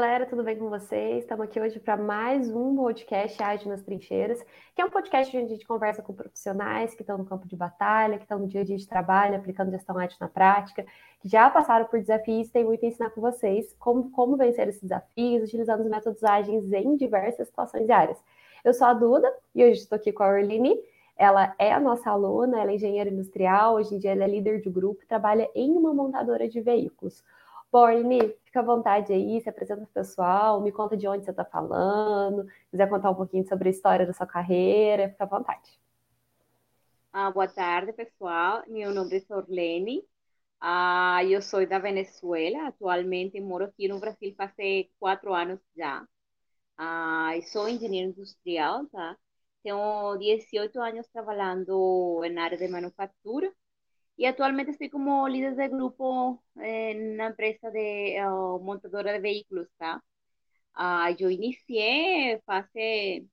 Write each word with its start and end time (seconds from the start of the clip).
galera, 0.00 0.26
tudo 0.26 0.44
bem 0.44 0.56
com 0.56 0.68
vocês? 0.68 1.24
Estamos 1.24 1.44
aqui 1.44 1.58
hoje 1.58 1.80
para 1.80 1.96
mais 1.96 2.48
um 2.54 2.76
podcast 2.76 3.42
Ágil 3.42 3.68
nas 3.68 3.82
Trincheiras, 3.82 4.40
que 4.72 4.80
é 4.80 4.84
um 4.84 4.90
podcast 4.90 5.36
onde 5.36 5.46
a 5.46 5.48
gente 5.48 5.66
conversa 5.66 6.00
com 6.02 6.14
profissionais 6.14 6.94
que 6.94 7.02
estão 7.02 7.18
no 7.18 7.24
campo 7.24 7.48
de 7.48 7.56
batalha, 7.56 8.16
que 8.16 8.22
estão 8.22 8.38
no 8.38 8.46
dia 8.46 8.60
a 8.60 8.64
dia 8.64 8.76
de 8.76 8.86
trabalho, 8.86 9.34
aplicando 9.34 9.72
gestão 9.72 9.98
ágil 9.98 10.16
na 10.20 10.28
prática, 10.28 10.86
que 11.18 11.28
já 11.28 11.50
passaram 11.50 11.86
por 11.86 11.98
desafios 11.98 12.46
e 12.46 12.52
tem 12.52 12.64
muito 12.64 12.84
a 12.84 12.88
ensinar 12.88 13.10
com 13.10 13.20
vocês 13.20 13.74
como, 13.76 14.08
como 14.12 14.36
vencer 14.36 14.68
esses 14.68 14.80
desafios, 14.80 15.42
utilizando 15.42 15.80
os 15.80 15.90
métodos 15.90 16.22
ágeis 16.22 16.72
em 16.72 16.94
diversas 16.94 17.48
situações 17.48 17.88
e 17.88 17.90
áreas. 17.90 18.22
Eu 18.64 18.72
sou 18.74 18.86
a 18.86 18.94
Duda 18.94 19.28
e 19.52 19.64
hoje 19.64 19.80
estou 19.80 19.96
aqui 19.96 20.12
com 20.12 20.22
a 20.22 20.28
Orline. 20.28 20.78
Ela 21.16 21.56
é 21.58 21.72
a 21.72 21.80
nossa 21.80 22.08
aluna, 22.08 22.60
ela 22.60 22.70
é 22.70 22.76
engenheira 22.76 23.10
industrial, 23.10 23.74
hoje 23.74 23.96
em 23.96 23.98
dia 23.98 24.12
ela 24.12 24.22
é 24.22 24.28
líder 24.28 24.60
de 24.60 24.70
grupo, 24.70 25.04
trabalha 25.08 25.50
em 25.56 25.72
uma 25.72 25.92
montadora 25.92 26.48
de 26.48 26.60
veículos. 26.60 27.24
Borne, 27.72 28.34
fica 28.44 28.60
à 28.60 28.62
vontade 28.62 29.12
aí, 29.12 29.40
se 29.40 29.48
apresenta 29.48 29.82
para 29.82 29.90
o 29.90 29.92
pessoal, 29.94 30.60
me 30.60 30.72
conta 30.72 30.96
de 30.96 31.06
onde 31.08 31.24
você 31.24 31.30
está 31.30 31.44
falando, 31.44 32.46
quiser 32.70 32.88
contar 32.88 33.10
um 33.10 33.14
pouquinho 33.14 33.46
sobre 33.48 33.68
a 33.68 33.70
história 33.72 34.06
da 34.06 34.12
sua 34.14 34.26
carreira, 34.26 35.08
fica 35.10 35.24
à 35.24 35.26
vontade. 35.26 35.78
Ah, 37.12 37.30
boa 37.30 37.48
tarde, 37.48 37.92
pessoal. 37.92 38.62
Meu 38.68 38.92
nome 38.94 39.16
é 39.28 39.34
Orlene. 39.34 40.02
Ah, 40.60 41.20
eu 41.24 41.42
sou 41.42 41.66
da 41.66 41.78
Venezuela. 41.78 42.68
Atualmente 42.68 43.40
moro 43.40 43.64
aqui 43.66 43.88
no 43.88 44.00
Brasil 44.00 44.34
faz 44.36 44.52
quatro 44.98 45.34
anos 45.34 45.60
já. 45.76 46.06
Ah, 46.78 47.32
sou 47.52 47.68
engenheiro 47.68 48.10
industrial, 48.10 48.86
tá? 48.88 49.16
Tenho 49.64 50.16
18 50.18 50.80
anos 50.80 51.06
trabalhando 51.08 52.20
na 52.32 52.44
área 52.44 52.58
de 52.58 52.68
manufatura 52.68 53.52
y 54.18 54.26
actualmente 54.26 54.72
estoy 54.72 54.90
como 54.90 55.28
líder 55.28 55.56
de 55.56 55.68
grupo 55.68 56.42
en 56.56 57.12
una 57.14 57.28
empresa 57.28 57.70
de 57.70 58.18
uh, 58.26 58.60
montadora 58.60 59.12
de 59.12 59.20
vehículos, 59.20 59.68
¿tá? 59.78 60.04
Uh, 60.76 61.14
yo 61.16 61.30
inicié 61.30 62.42
hace, 62.46 63.26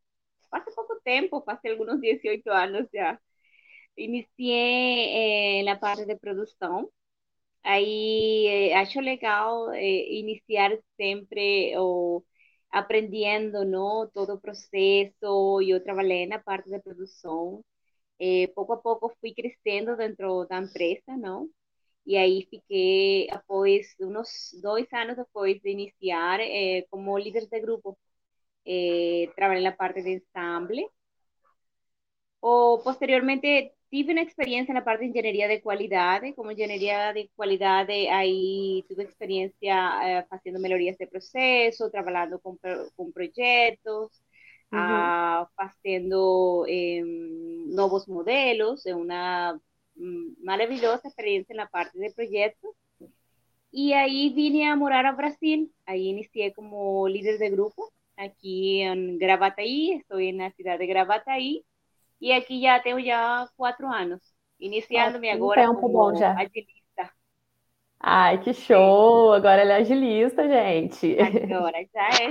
hace 0.52 0.72
poco 0.76 1.00
tiempo, 1.04 1.44
hace 1.48 1.70
algunos 1.70 2.02
18 2.02 2.52
años 2.54 2.88
ya. 2.94 3.22
Inicié 3.96 5.60
en 5.62 5.66
la 5.66 5.80
parte 5.80 6.06
de 6.06 6.18
producción. 6.18 6.90
Ahí 7.64 8.48
eh, 8.48 8.76
acho 8.76 9.02
legal 9.02 9.76
eh, 9.76 10.06
iniciar 10.12 10.82
siempre 10.98 11.76
o 11.78 12.26
aprendiendo, 12.72 13.66
¿no? 13.66 14.10
Todo 14.14 14.40
proceso. 14.42 15.62
Yo 15.62 15.84
trabajé 15.84 16.24
en 16.24 16.30
la 16.32 16.44
parte 16.44 16.70
de 16.72 16.82
producción 16.82 17.64
eh, 18.20 18.48
pouco 18.56 18.74
a 18.74 18.78
pouco 18.78 19.14
fui 19.20 19.34
crescendo 19.34 19.96
dentro 19.98 20.46
da 20.46 20.58
empresa, 20.60 21.18
não? 21.18 21.50
E 22.06 22.18
aí 22.18 22.48
fiquei, 22.50 23.28
após 23.32 23.96
uns 24.00 24.52
dois 24.62 24.88
anos 24.94 25.18
depois 25.18 25.60
de 25.62 25.70
iniciar, 25.72 26.40
eh, 26.42 26.86
como 26.92 27.18
líder 27.18 27.48
de 27.48 27.60
grupo. 27.62 27.98
Eh, 28.66 29.30
trabalhei 29.36 29.64
na 29.64 29.72
parte 29.74 30.02
de 30.04 30.12
ensamble. 30.16 30.90
O 32.42 32.80
posteriormente 32.84 33.74
tive 33.90 34.12
uma 34.14 34.22
experiência 34.22 34.74
na 34.74 34.82
parte 34.82 35.02
de 35.02 35.10
engenharia 35.10 35.48
de 35.48 35.62
qualidade. 35.62 36.34
Como 36.34 36.52
engenharia 36.52 37.14
de 37.14 37.30
qualidade, 37.36 37.92
aí 38.10 38.84
tive 38.88 39.04
experiência 39.04 39.74
eh, 40.04 40.26
fazendo 40.30 40.60
melhorias 40.60 40.98
de 40.98 41.08
processo, 41.08 41.90
trabalhando 41.92 42.40
com, 42.40 42.58
com 42.96 43.12
projetos, 43.12 44.10
uh, 44.72 45.48
haciendo 45.58 46.66
eh, 46.68 47.04
nuevos 47.04 48.08
modelos, 48.08 48.86
una 48.86 49.60
mm, 49.96 50.44
maravillosa 50.44 51.08
experiencia 51.08 51.54
en 51.54 51.58
la 51.58 51.68
parte 51.68 52.00
de 52.00 52.14
proyectos. 52.14 52.72
Y 53.72 53.94
ahí 53.94 54.30
vine 54.30 54.70
a 54.70 54.76
morar 54.76 55.06
a 55.06 55.12
Brasil, 55.12 55.74
ahí 55.86 56.08
inicié 56.08 56.54
como 56.54 57.08
líder 57.10 57.38
de 57.40 57.50
grupo, 57.50 57.92
aquí 58.16 58.82
en 58.82 59.18
Gravataí, 59.18 59.92
estoy 59.94 60.30
en 60.30 60.38
la 60.38 60.52
ciudad 60.52 60.80
de 60.80 60.88
Gravataí, 60.88 61.66
y 62.20 62.32
aquí 62.32 62.62
ya 62.62 62.82
tengo 62.82 63.00
ya 63.00 63.50
cuatro 63.58 63.90
anos, 63.90 64.22
iniciando-me 64.60 65.30
agora 65.32 65.64
tempo 65.64 65.82
como 65.82 66.12
bom 66.12 66.16
já. 66.16 66.32
agilista. 66.32 67.14
Ai, 68.00 68.40
que 68.42 68.54
show! 68.54 69.34
Agora 69.34 69.62
ele 69.62 69.72
é 69.72 69.76
agilista, 69.76 70.48
gente. 70.48 71.18
Agora 71.20 71.86
já 71.94 72.08
é 72.24 72.28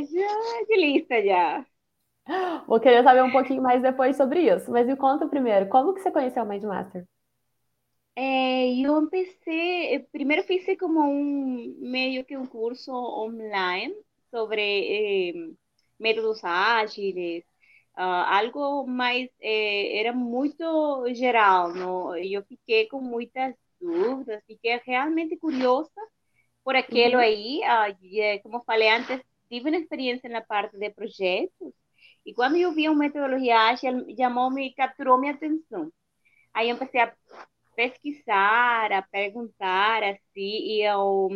agilista 0.63 1.23
já. 1.23 1.67
Vou 2.67 2.81
querer 2.81 3.03
saber 3.03 3.23
um 3.23 3.31
pouquinho 3.31 3.63
mais 3.63 3.83
depois 3.83 4.17
sobre 4.17 4.41
isso. 4.41 4.71
Mas 4.71 4.87
me 4.87 4.97
conta 4.97 5.29
primeiro, 5.29 5.69
como 5.69 5.95
que 5.95 6.01
você 6.01 6.11
conheceu 6.11 6.43
o 6.43 6.47
Mindmaster? 6.47 7.05
É, 8.17 8.73
eu 8.75 8.95
comecei, 8.95 9.99
primeiro 10.13 10.45
fiz 10.45 10.65
como 10.79 11.01
um 11.01 11.77
meio 11.81 12.25
que 12.25 12.37
um 12.37 12.47
curso 12.47 12.93
online 12.93 13.95
sobre 14.31 14.63
eh, 14.63 15.33
métodos 15.99 16.45
ágeis, 16.45 17.45
uh, 17.97 18.01
algo 18.01 18.87
mais 18.87 19.29
eh, 19.41 19.99
era 19.99 20.13
muito 20.13 20.65
geral, 21.13 21.75
não? 21.75 22.17
Eu 22.17 22.45
fiquei 22.45 22.87
com 22.87 23.01
muitas 23.01 23.55
dúvidas, 23.81 24.43
fiquei 24.47 24.81
realmente 24.87 25.37
curiosa 25.37 25.91
por 26.63 26.77
aquilo 26.77 27.15
uhum. 27.15 27.21
aí. 27.21 27.61
Uh, 27.63 28.43
como 28.43 28.63
falei 28.65 28.91
antes, 28.91 29.21
tive 29.49 29.71
uma 29.71 29.79
experiência 29.79 30.31
na 30.31 30.41
parte 30.41 30.79
de 30.79 30.91
projetos 30.91 31.73
y 32.25 32.35
cuando 32.35 32.59
yo 32.59 32.73
vi 32.73 32.89
una 32.89 32.99
metodología 32.99 33.69
ágil, 33.69 34.07
llamó, 34.17 34.51
me 34.51 34.75
capturó 34.75 35.19
mi 35.19 35.29
atención. 35.29 35.93
Ahí 36.53 36.71
empecé 36.71 37.01
a 37.01 37.17
pesquisar, 37.77 38.93
a 38.93 39.03
perguntar, 39.03 40.05
assim, 40.05 40.21
e 40.37 40.83
eu, 40.83 41.29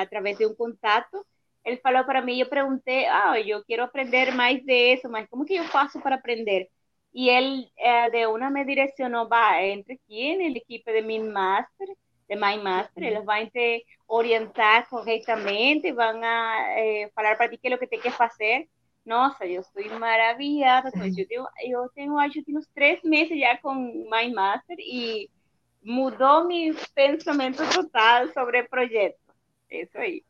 a 0.00 0.06
través 0.06 0.38
de 0.38 0.46
um 0.46 0.54
contato, 0.54 1.24
ele 1.64 1.76
falou 1.78 2.04
para 2.04 2.22
mim, 2.22 2.38
eu 2.40 2.48
perguntei, 2.48 3.06
ah, 3.06 3.38
eu 3.40 3.64
quero 3.64 3.82
aprender 3.84 4.32
mais 4.34 4.64
disso, 4.64 5.08
mas 5.08 5.28
como 5.28 5.44
que 5.44 5.54
eu 5.56 5.64
faço 5.64 6.00
para 6.00 6.16
aprender? 6.16 6.68
E 7.14 7.28
ele, 7.28 7.70
eh, 7.76 8.10
de 8.10 8.26
uma, 8.26 8.50
me 8.50 8.64
direcionou, 8.64 9.28
va, 9.28 9.62
entre 9.62 9.94
aqui 9.94 10.36
na 10.36 10.44
equipe 10.58 10.92
de 10.92 11.02
Min 11.02 11.30
Master, 11.30 11.88
de 12.28 12.36
My 12.36 12.56
Master, 12.62 13.02
eles 13.04 13.24
vão 13.24 13.48
te 13.50 13.84
orientar 14.06 14.88
corretamente, 14.88 15.92
vão 15.92 16.22
a, 16.22 16.78
eh, 16.78 17.10
falar 17.14 17.36
para 17.36 17.48
ti 17.50 17.58
que 17.58 17.68
é 17.68 17.74
o 17.74 17.78
que 17.78 17.86
tem 17.86 18.00
que 18.00 18.10
fazer, 18.10 18.68
nossa, 19.08 19.46
eu 19.46 19.62
estou 19.62 19.98
maravilhada 19.98 20.92
com 20.92 21.02
isso. 21.04 21.24
Eu, 21.30 21.46
eu 21.64 21.88
tenho, 21.94 22.18
acho 22.18 22.42
que 22.44 22.56
uns 22.56 22.66
três 22.74 23.02
meses 23.02 23.40
já 23.40 23.56
com 23.56 23.74
My 23.74 24.32
Master 24.32 24.76
e 24.78 25.30
mudou 25.82 26.46
meu 26.46 26.74
pensamento 26.94 27.62
total 27.72 28.28
sobre 28.28 28.60
o 28.60 28.68
projeto. 28.68 29.16
É 29.70 29.82
isso 29.82 29.98
aí. 29.98 30.22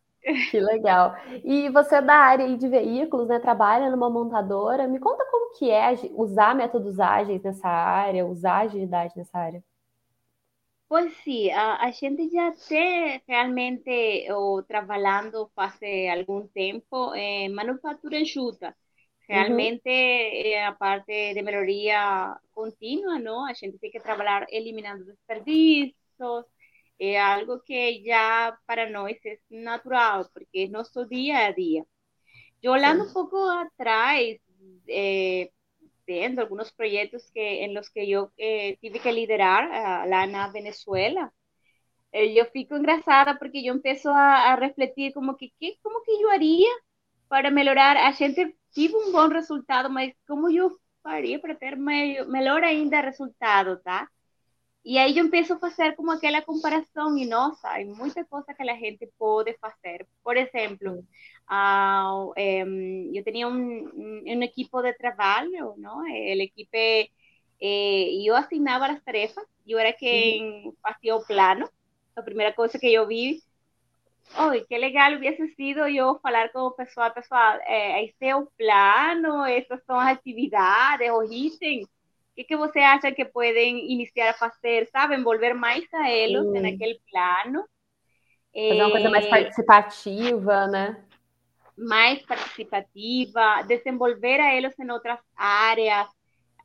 Que 0.51 0.61
legal. 0.61 1.15
E 1.45 1.69
você 1.71 1.97
é 1.97 2.03
da 2.03 2.15
área 2.15 2.57
de 2.57 2.69
veículos, 2.69 3.29
né? 3.29 3.39
Trabalha 3.39 3.91
numa 3.91 4.11
montadora. 4.11 4.87
Me 4.87 4.99
conta 4.99 5.25
como 5.31 5.57
que 5.57 5.71
é 5.71 5.93
usar 6.13 6.55
métodos 6.55 7.01
ágeis 7.01 7.43
nessa 7.43 7.69
área, 7.69 8.27
usar 8.27 8.59
agilidade 8.59 9.13
nessa 9.17 9.39
área. 9.39 9.63
Pois 10.89 11.13
sim, 11.19 11.51
a, 11.51 11.85
a 11.85 11.91
gente 11.91 12.31
já 12.31 12.49
está 12.49 13.21
realmente 13.29 14.27
ou, 14.33 14.63
trabalhando 14.63 15.51
faz 15.55 15.79
algum 16.17 16.49
tempo 16.49 17.15
em 17.15 17.51
manufatura 17.51 18.19
enxuta. 18.19 18.75
Realmente 19.29 19.89
uhum. 19.91 20.67
a 20.67 20.73
parte 20.73 21.35
de 21.35 21.43
melhoria 21.43 22.35
contínua, 22.53 23.19
não? 23.19 23.45
A 23.47 23.53
gente 23.53 23.79
tem 23.79 23.91
que 23.91 24.01
trabalhar 24.01 24.47
eliminando 24.51 25.05
desperdícios, 25.05 25.95
é 26.99 27.21
algo 27.21 27.61
que 27.61 28.03
já 28.05 28.57
para 28.67 28.89
nós 28.91 29.17
é 29.27 29.39
natural, 29.51 30.29
porque 30.33 30.61
é 30.61 30.69
nosso 30.69 31.07
dia 31.07 31.49
a 31.49 31.53
dia. 31.53 31.85
Olhando 32.65 33.05
Sim. 33.05 33.11
um 33.11 33.13
pouco 33.13 33.37
atrás, 33.37 34.39
eh, 34.89 35.51
viendo 36.09 36.43
algunos 36.43 36.73
proyectos 36.73 37.31
que, 37.35 37.65
en 37.65 37.75
los 37.75 37.91
que 37.91 38.09
yo 38.09 38.33
eh, 38.39 38.79
tuve 38.83 39.01
que 39.01 39.13
liderar 39.13 39.71
a 39.73 40.07
la 40.07 40.23
ANA 40.23 40.51
Venezuela. 40.53 41.33
Eh, 42.13 42.35
yo 42.35 42.47
fico 42.47 42.77
engrasada 42.77 43.39
porque 43.39 43.63
yo 43.65 43.73
empiezo 43.73 44.11
a, 44.15 44.53
a 44.53 44.57
refletir 44.57 45.13
como 45.15 45.37
que, 45.37 45.53
¿qué, 45.61 45.79
como 45.83 46.01
que 46.07 46.13
yo 46.23 46.31
haría 46.31 46.69
para 47.29 47.51
mejorar? 47.51 47.97
A 47.99 48.13
gente 48.15 48.57
tive 48.73 48.95
un 49.07 49.13
buen 49.13 49.31
resultado, 49.31 49.91
mas 49.91 50.13
como 50.27 50.51
yo 50.51 50.79
haría 51.05 51.41
para 51.41 51.59
ter 51.59 51.77
melhor 51.79 52.65
ainda 52.65 53.03
resultado, 53.03 53.81
tá? 53.81 54.11
E 54.89 54.97
aí 54.97 55.19
eu 55.19 55.27
empiezo 55.27 55.53
a 55.53 55.59
fazer 55.59 55.95
como 55.97 56.11
aquela 56.11 56.41
comparação 56.41 57.15
e, 57.19 57.27
nossa, 57.27 57.69
há 57.69 57.85
muita 57.85 58.25
coisa 58.25 58.55
que 58.55 58.63
a 58.63 58.75
gente 58.75 59.07
pode 59.19 59.53
fazer. 59.59 60.07
Por 60.25 60.35
exemplo, 60.35 61.05
uh, 61.51 62.33
um, 62.35 63.13
eu 63.15 63.23
tinha 63.23 63.47
um, 63.49 64.23
um, 64.27 64.43
equipo 64.43 64.81
de 64.81 64.95
trabalho, 64.95 65.75
não? 65.77 66.01
O 66.01 66.07
equipo, 66.09 66.71
eh, 66.73 67.11
eu 68.27 68.35
assignava 68.35 68.87
as 68.87 69.03
tarefas, 69.05 69.45
eu 69.67 69.79
era 69.79 69.93
quem 69.93 70.73
fazia 70.83 71.17
o 71.17 71.27
plano. 71.27 71.69
A 72.17 72.23
primeira 72.23 72.55
coisa 72.55 72.79
que 72.79 72.91
eu 72.91 73.07
vi, 73.07 73.43
oh, 74.39 74.67
que 74.67 74.79
legal 74.79 75.13
hubiese 75.15 75.49
sido 75.55 75.87
eu 75.87 76.19
falar 76.21 76.51
com 76.51 76.61
o 76.61 76.71
pessoal, 76.71 77.13
pessoal, 77.13 77.59
eh, 77.67 78.11
é 78.23 78.35
o 78.35 78.47
plano, 78.57 79.45
essas 79.45 79.85
são 79.85 80.01
as 80.01 80.17
atividades, 80.17 81.11
os 81.13 81.31
¿Qué, 82.39 82.47
que 82.47 82.55
você 82.55 82.79
acha 82.79 83.11
que 83.11 83.27
pueden 83.27 83.79
iniciar 83.79 84.33
a 84.39 84.47
hacer? 84.47 84.89
¿Saben? 84.93 85.25
Volver 85.25 85.57
más 85.57 85.81
a 85.93 86.09
ellos 86.09 86.47
en 86.55 86.67
aquel 86.67 87.01
plano. 87.11 87.67
Fazer 88.55 88.81
uma 88.81 88.91
coisa 88.93 89.11
mais 89.11 89.27
eh, 89.27 89.29
participativa, 89.29 90.69
né? 90.69 91.05
mais 91.77 92.23
participativa, 92.23 93.65
desenvolver 93.67 94.41
a 94.41 94.55
eles 94.55 94.79
em 94.79 94.89
outras 94.89 95.19
áreas. 95.35 96.07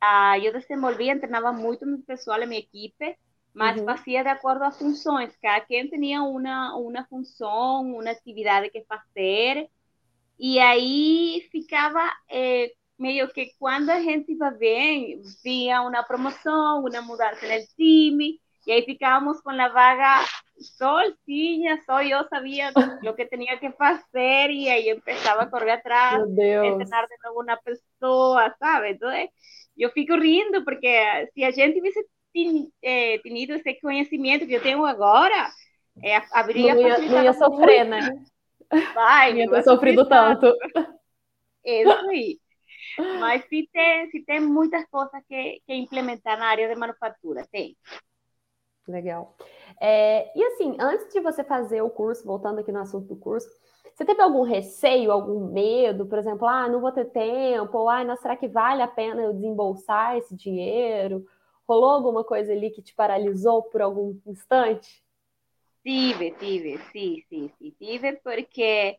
Uh, 0.00 0.38
eu 0.44 0.52
desenvolvia, 0.52 1.18
treinava 1.18 1.52
muito 1.52 1.84
meu 1.84 1.98
pessoal, 2.06 2.40
a 2.40 2.46
minha 2.46 2.60
equipe, 2.60 3.16
mas 3.52 3.80
uhum. 3.80 3.84
fazia 3.84 4.22
de 4.22 4.28
acordo 4.28 4.62
às 4.62 4.78
funções. 4.78 5.36
Cada 5.42 5.60
quem 5.66 5.88
tinha 5.88 6.22
uma, 6.22 6.76
uma 6.76 7.04
função, 7.06 7.82
uma 7.82 8.10
atividade 8.12 8.70
que 8.70 8.84
fazer, 8.84 9.68
e 10.38 10.60
aí 10.60 11.48
ficava 11.50 12.12
eh, 12.30 12.70
meio 12.98 13.28
que 13.28 13.50
quando 13.58 13.90
a 13.90 14.00
gente 14.00 14.32
iba 14.32 14.50
bem, 14.50 15.20
vinha 15.42 15.82
uma 15.82 16.02
promoção, 16.02 16.80
uma 16.80 17.02
mudança 17.02 17.46
no 17.46 17.66
time, 17.76 18.40
e 18.66 18.72
aí 18.72 18.82
ficávamos 18.82 19.40
com 19.40 19.50
a 19.50 19.68
vaga 19.68 20.24
soltinha, 20.78 21.80
só 21.84 22.02
eu 22.02 22.26
sabia 22.28 22.72
o 23.02 23.14
que 23.14 23.26
tinha 23.26 23.58
que 23.58 23.70
fazer, 23.72 24.50
e 24.50 24.68
aí 24.68 24.88
empezava 24.88 25.42
a 25.42 25.46
correr 25.46 25.72
atrás, 25.72 26.22
treinar 26.34 27.06
de 27.06 27.16
novo 27.24 27.42
uma 27.42 27.56
pessoa, 27.58 28.54
sabe? 28.58 28.92
Então, 28.92 29.10
eu 29.76 29.90
fico 29.90 30.14
rindo, 30.14 30.64
porque 30.64 30.88
se 31.34 31.44
a 31.44 31.50
gente 31.50 31.74
tivesse 31.74 32.06
eh, 32.82 33.18
tido 33.18 33.54
esse 33.54 33.80
conhecimento 33.80 34.46
que 34.46 34.54
eu 34.54 34.62
tenho 34.62 34.84
agora, 34.84 35.50
é, 36.02 36.22
abriria 36.32 36.74
não 36.74 36.82
ia, 36.82 36.98
não 36.98 37.22
ia 37.22 37.32
sofrer, 37.32 37.86
muito. 37.86 38.06
né? 38.06 38.24
Vai, 38.94 39.32
não 39.32 39.40
ia 39.40 39.50
ter 39.50 39.62
sofrido 39.64 40.08
tanto. 40.08 40.46
Isso 41.64 41.92
aí. 42.08 42.38
Mas 42.98 43.44
se 43.48 43.68
tem, 43.72 44.10
se 44.10 44.24
tem 44.24 44.40
muitas 44.40 44.84
coisas 44.88 45.20
que, 45.28 45.60
que 45.66 45.74
implementar 45.74 46.38
na 46.38 46.46
área 46.46 46.68
de 46.68 46.74
manufatura, 46.74 47.46
tem. 47.50 47.76
Legal. 48.86 49.34
É, 49.80 50.30
e 50.38 50.44
assim, 50.44 50.76
antes 50.78 51.12
de 51.12 51.20
você 51.20 51.42
fazer 51.42 51.82
o 51.82 51.90
curso, 51.90 52.24
voltando 52.26 52.60
aqui 52.60 52.70
no 52.70 52.80
assunto 52.80 53.08
do 53.08 53.16
curso, 53.16 53.48
você 53.94 54.04
teve 54.04 54.20
algum 54.20 54.42
receio, 54.42 55.12
algum 55.12 55.52
medo, 55.52 56.06
por 56.06 56.18
exemplo, 56.18 56.46
ah, 56.46 56.68
não 56.68 56.80
vou 56.80 56.92
ter 56.92 57.06
tempo, 57.06 57.78
ou 57.78 57.88
ah, 57.88 58.16
será 58.16 58.36
que 58.36 58.48
vale 58.48 58.82
a 58.82 58.88
pena 58.88 59.22
eu 59.22 59.32
desembolsar 59.32 60.16
esse 60.16 60.34
dinheiro? 60.34 61.24
Rolou 61.66 61.90
alguma 61.90 62.24
coisa 62.24 62.52
ali 62.52 62.70
que 62.70 62.82
te 62.82 62.94
paralisou 62.94 63.62
por 63.62 63.80
algum 63.80 64.18
instante? 64.26 65.02
Tive, 65.82 66.32
tive, 66.32 66.78
sim, 66.92 67.22
sim, 67.28 67.50
sim, 67.58 67.70
tive, 67.78 68.14
porque 68.16 68.98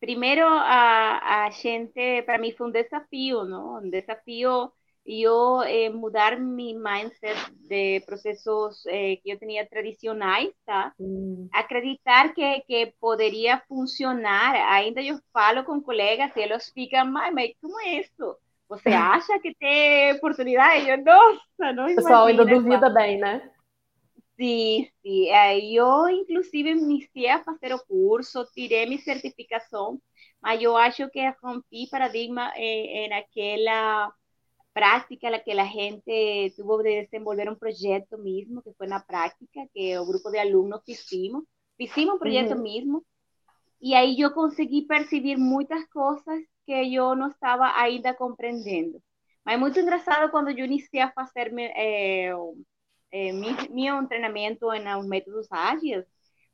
primeiro 0.00 0.46
a, 0.46 1.44
a 1.46 1.50
gente, 1.50 2.22
para 2.22 2.38
mim 2.38 2.52
foi 2.52 2.68
um 2.68 2.70
desafio, 2.70 3.44
não? 3.44 3.78
Um 3.78 3.90
desafio 3.90 4.70
eu 5.06 5.62
eh, 5.62 5.88
mudar 5.88 6.38
mi 6.38 6.74
mindset 6.74 7.38
de 7.68 8.00
processos 8.00 8.84
eh, 8.86 9.16
que 9.22 9.30
eu 9.30 9.38
tinha 9.38 9.64
tradicionais, 9.64 10.50
tá? 10.66 10.92
Mm. 10.98 11.48
Acreditar 11.52 12.34
que, 12.34 12.60
que 12.62 12.92
poderia 13.00 13.62
funcionar. 13.68 14.54
Ainda 14.72 15.00
eu 15.00 15.18
falo 15.32 15.62
com 15.62 15.80
colegas 15.80 16.34
e 16.34 16.40
eles 16.40 16.70
ficam, 16.70 17.06
mas, 17.06 17.32
mas 17.32 17.52
como 17.62 17.80
é 17.80 18.00
isso? 18.00 18.36
Você 18.68 18.88
acha 18.88 19.38
que 19.38 19.54
tem 19.54 20.12
oportunidade? 20.14 20.88
Eu, 20.88 21.04
nossa, 21.04 21.72
não 21.72 21.84
O 21.84 21.94
pessoal 21.94 22.26
ainda 22.26 22.44
duvida 22.44 22.90
bem, 22.90 23.18
né? 23.18 23.48
Sim, 24.38 24.86
sim. 25.02 25.28
Eu, 25.74 26.08
inclusive, 26.10 26.70
iniciei 26.70 27.28
a 27.30 27.42
fazer 27.42 27.72
o 27.74 27.84
curso, 27.86 28.44
tirei 28.52 28.84
minha 28.86 29.00
certificação, 29.00 30.00
mas 30.42 30.62
eu 30.62 30.76
acho 30.76 31.08
que 31.10 31.20
rompi 31.42 31.88
paradigma 31.90 32.52
eh, 32.56 33.08
naquela 33.08 34.12
prática 34.74 35.30
la 35.30 35.40
que 35.42 35.54
la 35.54 35.66
gente 35.66 36.52
tuvo 36.56 36.82
de 36.82 37.02
desenvolver 37.02 37.48
un 37.50 37.58
proyecto 37.58 38.18
mismo, 38.18 38.62
que 38.62 38.72
fue 38.74 38.86
una 38.86 39.04
práctica 39.04 39.62
que 39.74 39.92
el 39.94 40.06
grupo 40.06 40.30
de 40.30 40.40
alumnos 40.40 40.82
hicimos. 40.86 41.44
Hicimos 41.78 42.14
un 42.14 42.20
proyecto 42.20 42.56
mismo 42.56 43.04
y 43.80 43.94
ahí 43.94 44.16
yo 44.16 44.34
conseguí 44.34 44.86
percibir 44.86 45.38
muchas 45.38 45.86
cosas 45.88 46.40
que 46.66 46.90
yo 46.90 47.14
no 47.14 47.28
estaba 47.30 47.80
ainda 47.80 48.16
comprendendo. 48.16 49.00
Es 49.46 49.58
muy 49.58 49.72
engraçado 49.76 50.30
cuando 50.30 50.50
yo 50.50 50.64
inicié 50.64 51.02
a 51.02 51.12
hacer 51.16 51.52
eh, 51.58 52.32
eh, 53.10 53.32
mi, 53.32 53.54
mi, 53.70 53.88
entrenamiento 53.88 54.72
en 54.72 54.84
los 54.84 55.06
métodos 55.06 55.48
ágiles, 55.50 56.06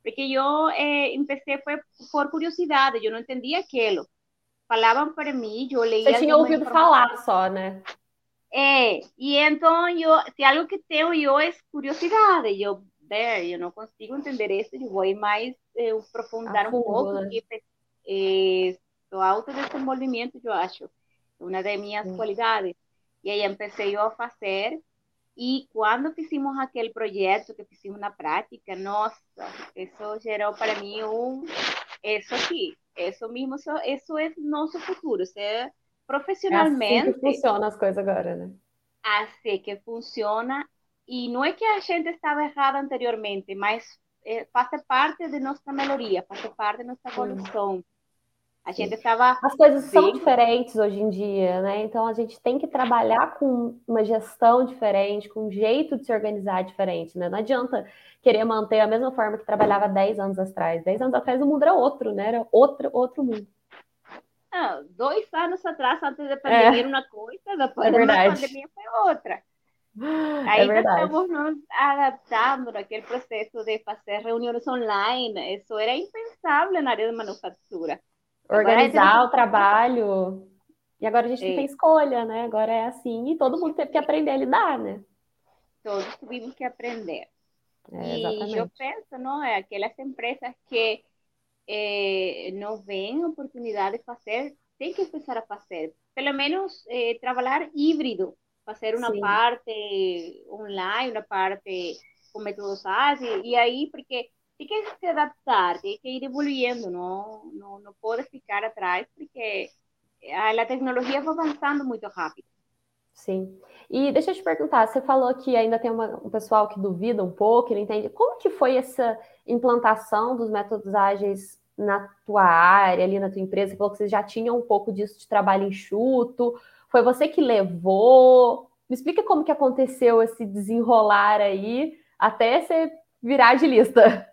porque 0.03 0.29
yo 0.29 0.69
eh, 0.69 1.13
empecé 1.13 1.59
fue 1.63 1.81
por 2.11 2.29
curiosidad, 2.29 2.93
yo 3.01 3.11
no 3.11 3.17
entendía 3.17 3.59
aquilo. 3.59 4.07
Falavam 4.67 5.13
para 5.13 5.33
mim, 5.33 5.67
eu 5.71 5.83
leía. 5.83 6.13
Você 6.13 6.19
tinha 6.19 6.37
ouvido 6.37 6.65
falar 6.65 7.17
só, 7.17 7.49
né? 7.49 7.83
É, 8.51 8.99
e 9.17 9.35
então 9.35 9.89
eu, 9.89 10.11
se 10.35 10.43
algo 10.43 10.67
que 10.67 10.77
tenho 10.87 11.13
eu 11.13 11.39
é 11.39 11.51
curiosidade, 11.71 12.61
eu, 12.61 12.83
né, 13.09 13.45
eu 13.47 13.57
não 13.57 13.71
consigo 13.71 14.15
entender 14.15 14.51
isso, 14.51 14.75
eu 14.75 14.89
vou 14.89 15.15
mais 15.15 15.55
eu, 15.75 15.99
aprofundar 15.99 16.67
um 16.67 16.71
pouco, 16.83 17.13
né? 17.13 17.29
porque 17.41 17.63
é, 18.07 18.77
o 19.11 19.19
autodesenvolvimento, 19.19 20.39
eu 20.43 20.53
acho, 20.53 20.87
uma 21.39 21.63
das 21.63 21.79
minhas 21.79 22.07
Sim. 22.07 22.15
qualidades. 22.15 22.75
E 23.23 23.31
aí 23.31 23.41
comecei 23.55 23.95
eu 23.95 24.01
a 24.01 24.11
fazer, 24.11 24.79
e 25.35 25.67
quando 25.71 26.13
fizemos 26.13 26.57
aquele 26.59 26.91
projeto 26.91 27.55
que 27.55 27.65
fizemos 27.65 27.99
na 27.99 28.11
prática, 28.11 28.75
nossa, 28.75 29.19
isso 29.75 30.19
gerou 30.21 30.53
para 30.53 30.79
mim 30.79 31.03
um, 31.03 31.43
isso 32.03 32.35
aqui, 32.35 32.77
isso 32.95 33.27
mesmo, 33.29 33.55
isso, 33.55 33.71
isso 33.85 34.17
é 34.17 34.31
nosso 34.37 34.79
futuro, 34.79 35.23
é 35.35 35.71
profissionalmente. 36.05 36.93
É 36.93 36.99
assim 36.99 37.13
que 37.13 37.19
funciona 37.19 37.67
as 37.67 37.75
coisas 37.75 37.97
agora, 37.97 38.35
né? 38.35 38.53
Assim 39.03 39.59
que 39.59 39.77
funciona. 39.77 40.67
E 41.07 41.27
não 41.29 41.43
é 41.43 41.51
que 41.51 41.65
a 41.65 41.79
gente 41.79 42.09
estava 42.09 42.43
errada 42.43 42.79
anteriormente, 42.79 43.53
mas 43.55 43.85
é, 44.25 44.45
faz 44.53 44.69
parte 44.85 45.27
de 45.27 45.39
nossa 45.39 45.73
melhoria, 45.73 46.23
faz 46.27 46.41
parte 46.55 46.79
de 46.79 46.85
nossa 46.85 47.09
evolução. 47.09 47.83
A 48.65 48.71
gente 48.71 48.93
estava. 48.93 49.37
As 49.43 49.55
coisas 49.55 49.91
bem... 49.91 49.91
são 49.91 50.11
diferentes 50.13 50.75
hoje 50.77 50.99
em 50.99 51.09
dia, 51.09 51.61
né? 51.61 51.83
Então 51.83 52.07
a 52.07 52.13
gente 52.13 52.39
tem 52.41 52.57
que 52.57 52.65
trabalhar 52.65 53.35
com 53.35 53.77
uma 53.85 54.05
gestão 54.05 54.65
diferente, 54.65 55.27
com 55.27 55.47
um 55.47 55.51
jeito 55.51 55.97
de 55.97 56.05
se 56.05 56.13
organizar 56.13 56.63
diferente, 56.63 57.17
né? 57.17 57.27
Não 57.27 57.39
adianta 57.39 57.85
querer 58.21 58.45
manter 58.45 58.79
a 58.79 58.87
mesma 58.87 59.11
forma 59.11 59.37
que 59.37 59.45
trabalhava 59.45 59.89
10 59.89 60.17
anos 60.17 60.39
atrás. 60.39 60.81
10 60.83 61.01
anos 61.01 61.13
atrás 61.13 61.41
o 61.41 61.45
mundo 61.45 61.63
era 61.63 61.73
outro, 61.73 62.13
né? 62.13 62.29
Era 62.29 62.47
outro, 62.51 62.89
outro 62.93 63.21
mundo. 63.21 63.45
Não, 64.49 64.85
dois 64.91 65.27
anos 65.33 65.65
atrás, 65.65 66.01
antes 66.01 66.29
da 66.29 66.37
pandemia, 66.37 66.83
é. 66.83 66.87
uma 66.87 67.03
coisa, 67.03 67.57
depois 67.57 67.87
é 67.87 68.05
da 68.05 68.29
pandemia 68.29 68.69
foi 68.73 69.09
outra. 69.09 69.43
Ainda 70.47 70.73
é 70.73 70.79
estamos 70.79 71.29
nos 71.29 71.57
adaptando 71.69 72.71
naquele 72.71 73.01
processo 73.01 73.63
de 73.65 73.79
fazer 73.79 74.19
reuniões 74.19 74.65
online. 74.67 75.57
Isso 75.57 75.77
era 75.77 75.95
impensável 75.95 76.81
na 76.81 76.91
área 76.91 77.09
de 77.09 77.15
manufatura. 77.15 77.99
Organizar 78.57 79.15
gente... 79.15 79.27
o 79.27 79.29
trabalho. 79.29 80.47
E 80.99 81.05
agora 81.07 81.25
a 81.25 81.29
gente 81.29 81.43
é. 81.43 81.49
não 81.49 81.55
tem 81.55 81.65
escolha, 81.65 82.25
né? 82.25 82.43
Agora 82.43 82.71
é 82.71 82.85
assim. 82.85 83.31
E 83.31 83.37
todo 83.37 83.59
mundo 83.59 83.75
teve 83.75 83.91
que 83.91 83.97
aprender 83.97 84.31
a 84.31 84.37
lidar, 84.37 84.79
né? 84.79 85.03
Todos 85.83 86.05
tivemos 86.17 86.53
que 86.55 86.63
aprender. 86.63 87.27
É, 87.91 88.17
e 88.17 88.55
eu 88.55 88.69
penso, 88.77 89.17
não 89.19 89.43
é? 89.43 89.57
Aquelas 89.57 89.97
empresas 89.99 90.55
que 90.69 91.03
eh, 91.67 92.51
não 92.53 92.81
vem 92.81 93.25
oportunidade 93.25 93.97
de 93.97 94.03
fazer, 94.03 94.55
tem 94.77 94.93
que 94.93 95.05
começar 95.07 95.37
a 95.37 95.41
fazer. 95.41 95.93
Pelo 96.15 96.33
menos 96.33 96.85
eh, 96.87 97.17
trabalhar 97.19 97.69
híbrido, 97.75 98.37
fazer 98.65 98.95
uma 98.95 99.11
Sim. 99.11 99.19
parte 99.19 100.45
online, 100.49 101.11
uma 101.11 101.23
parte 101.23 101.97
com 102.31 102.41
métodos 102.41 102.85
ágeis, 102.85 103.41
e 103.43 103.55
aí, 103.55 103.89
porque 103.91 104.29
tem 104.57 104.67
que 104.67 104.95
se 104.99 105.05
adaptar, 105.05 105.81
tem 105.81 105.97
que 105.99 106.09
ir 106.09 106.23
evoluindo, 106.23 106.89
não, 106.89 107.45
não, 107.53 107.79
não 107.79 107.93
pode 108.01 108.23
ficar 108.23 108.63
atrás, 108.63 109.07
porque 109.15 109.69
a 110.31 110.65
tecnologia 110.65 111.21
vai 111.21 111.33
avançando 111.33 111.83
muito 111.83 112.07
rápido. 112.07 112.45
Sim. 113.13 113.59
E 113.89 114.11
deixa 114.11 114.31
eu 114.31 114.35
te 114.35 114.43
perguntar, 114.43 114.87
você 114.87 115.01
falou 115.01 115.33
que 115.35 115.55
ainda 115.55 115.77
tem 115.77 115.91
uma, 115.91 116.19
um 116.23 116.29
pessoal 116.29 116.67
que 116.67 116.79
duvida 116.79 117.23
um 117.23 117.31
pouco, 117.31 117.67
que 117.67 117.75
não 117.75 117.81
entende. 117.81 118.09
Como 118.09 118.39
que 118.39 118.49
foi 118.49 118.75
essa 118.75 119.17
implantação 119.45 120.35
dos 120.35 120.49
métodos 120.49 120.93
ágeis 120.95 121.61
na 121.77 122.09
tua 122.25 122.43
área, 122.43 123.03
ali 123.03 123.19
na 123.19 123.29
tua 123.29 123.41
empresa? 123.41 123.71
Você 123.71 123.77
falou 123.77 123.91
que 123.91 123.97
você 123.97 124.07
já 124.07 124.23
tinha 124.23 124.51
um 124.53 124.61
pouco 124.61 124.91
disso 124.91 125.19
de 125.19 125.27
trabalho 125.27 125.67
enxuto. 125.67 126.59
Foi 126.89 127.03
você 127.03 127.27
que 127.27 127.41
levou? 127.41 128.69
Me 128.89 128.95
explica 128.95 129.23
como 129.23 129.43
que 129.43 129.51
aconteceu 129.51 130.21
esse 130.21 130.45
desenrolar 130.45 131.39
aí 131.39 131.93
até 132.17 132.61
você 132.61 132.91
virar 133.21 133.55
de 133.55 133.67
lista. 133.67 134.27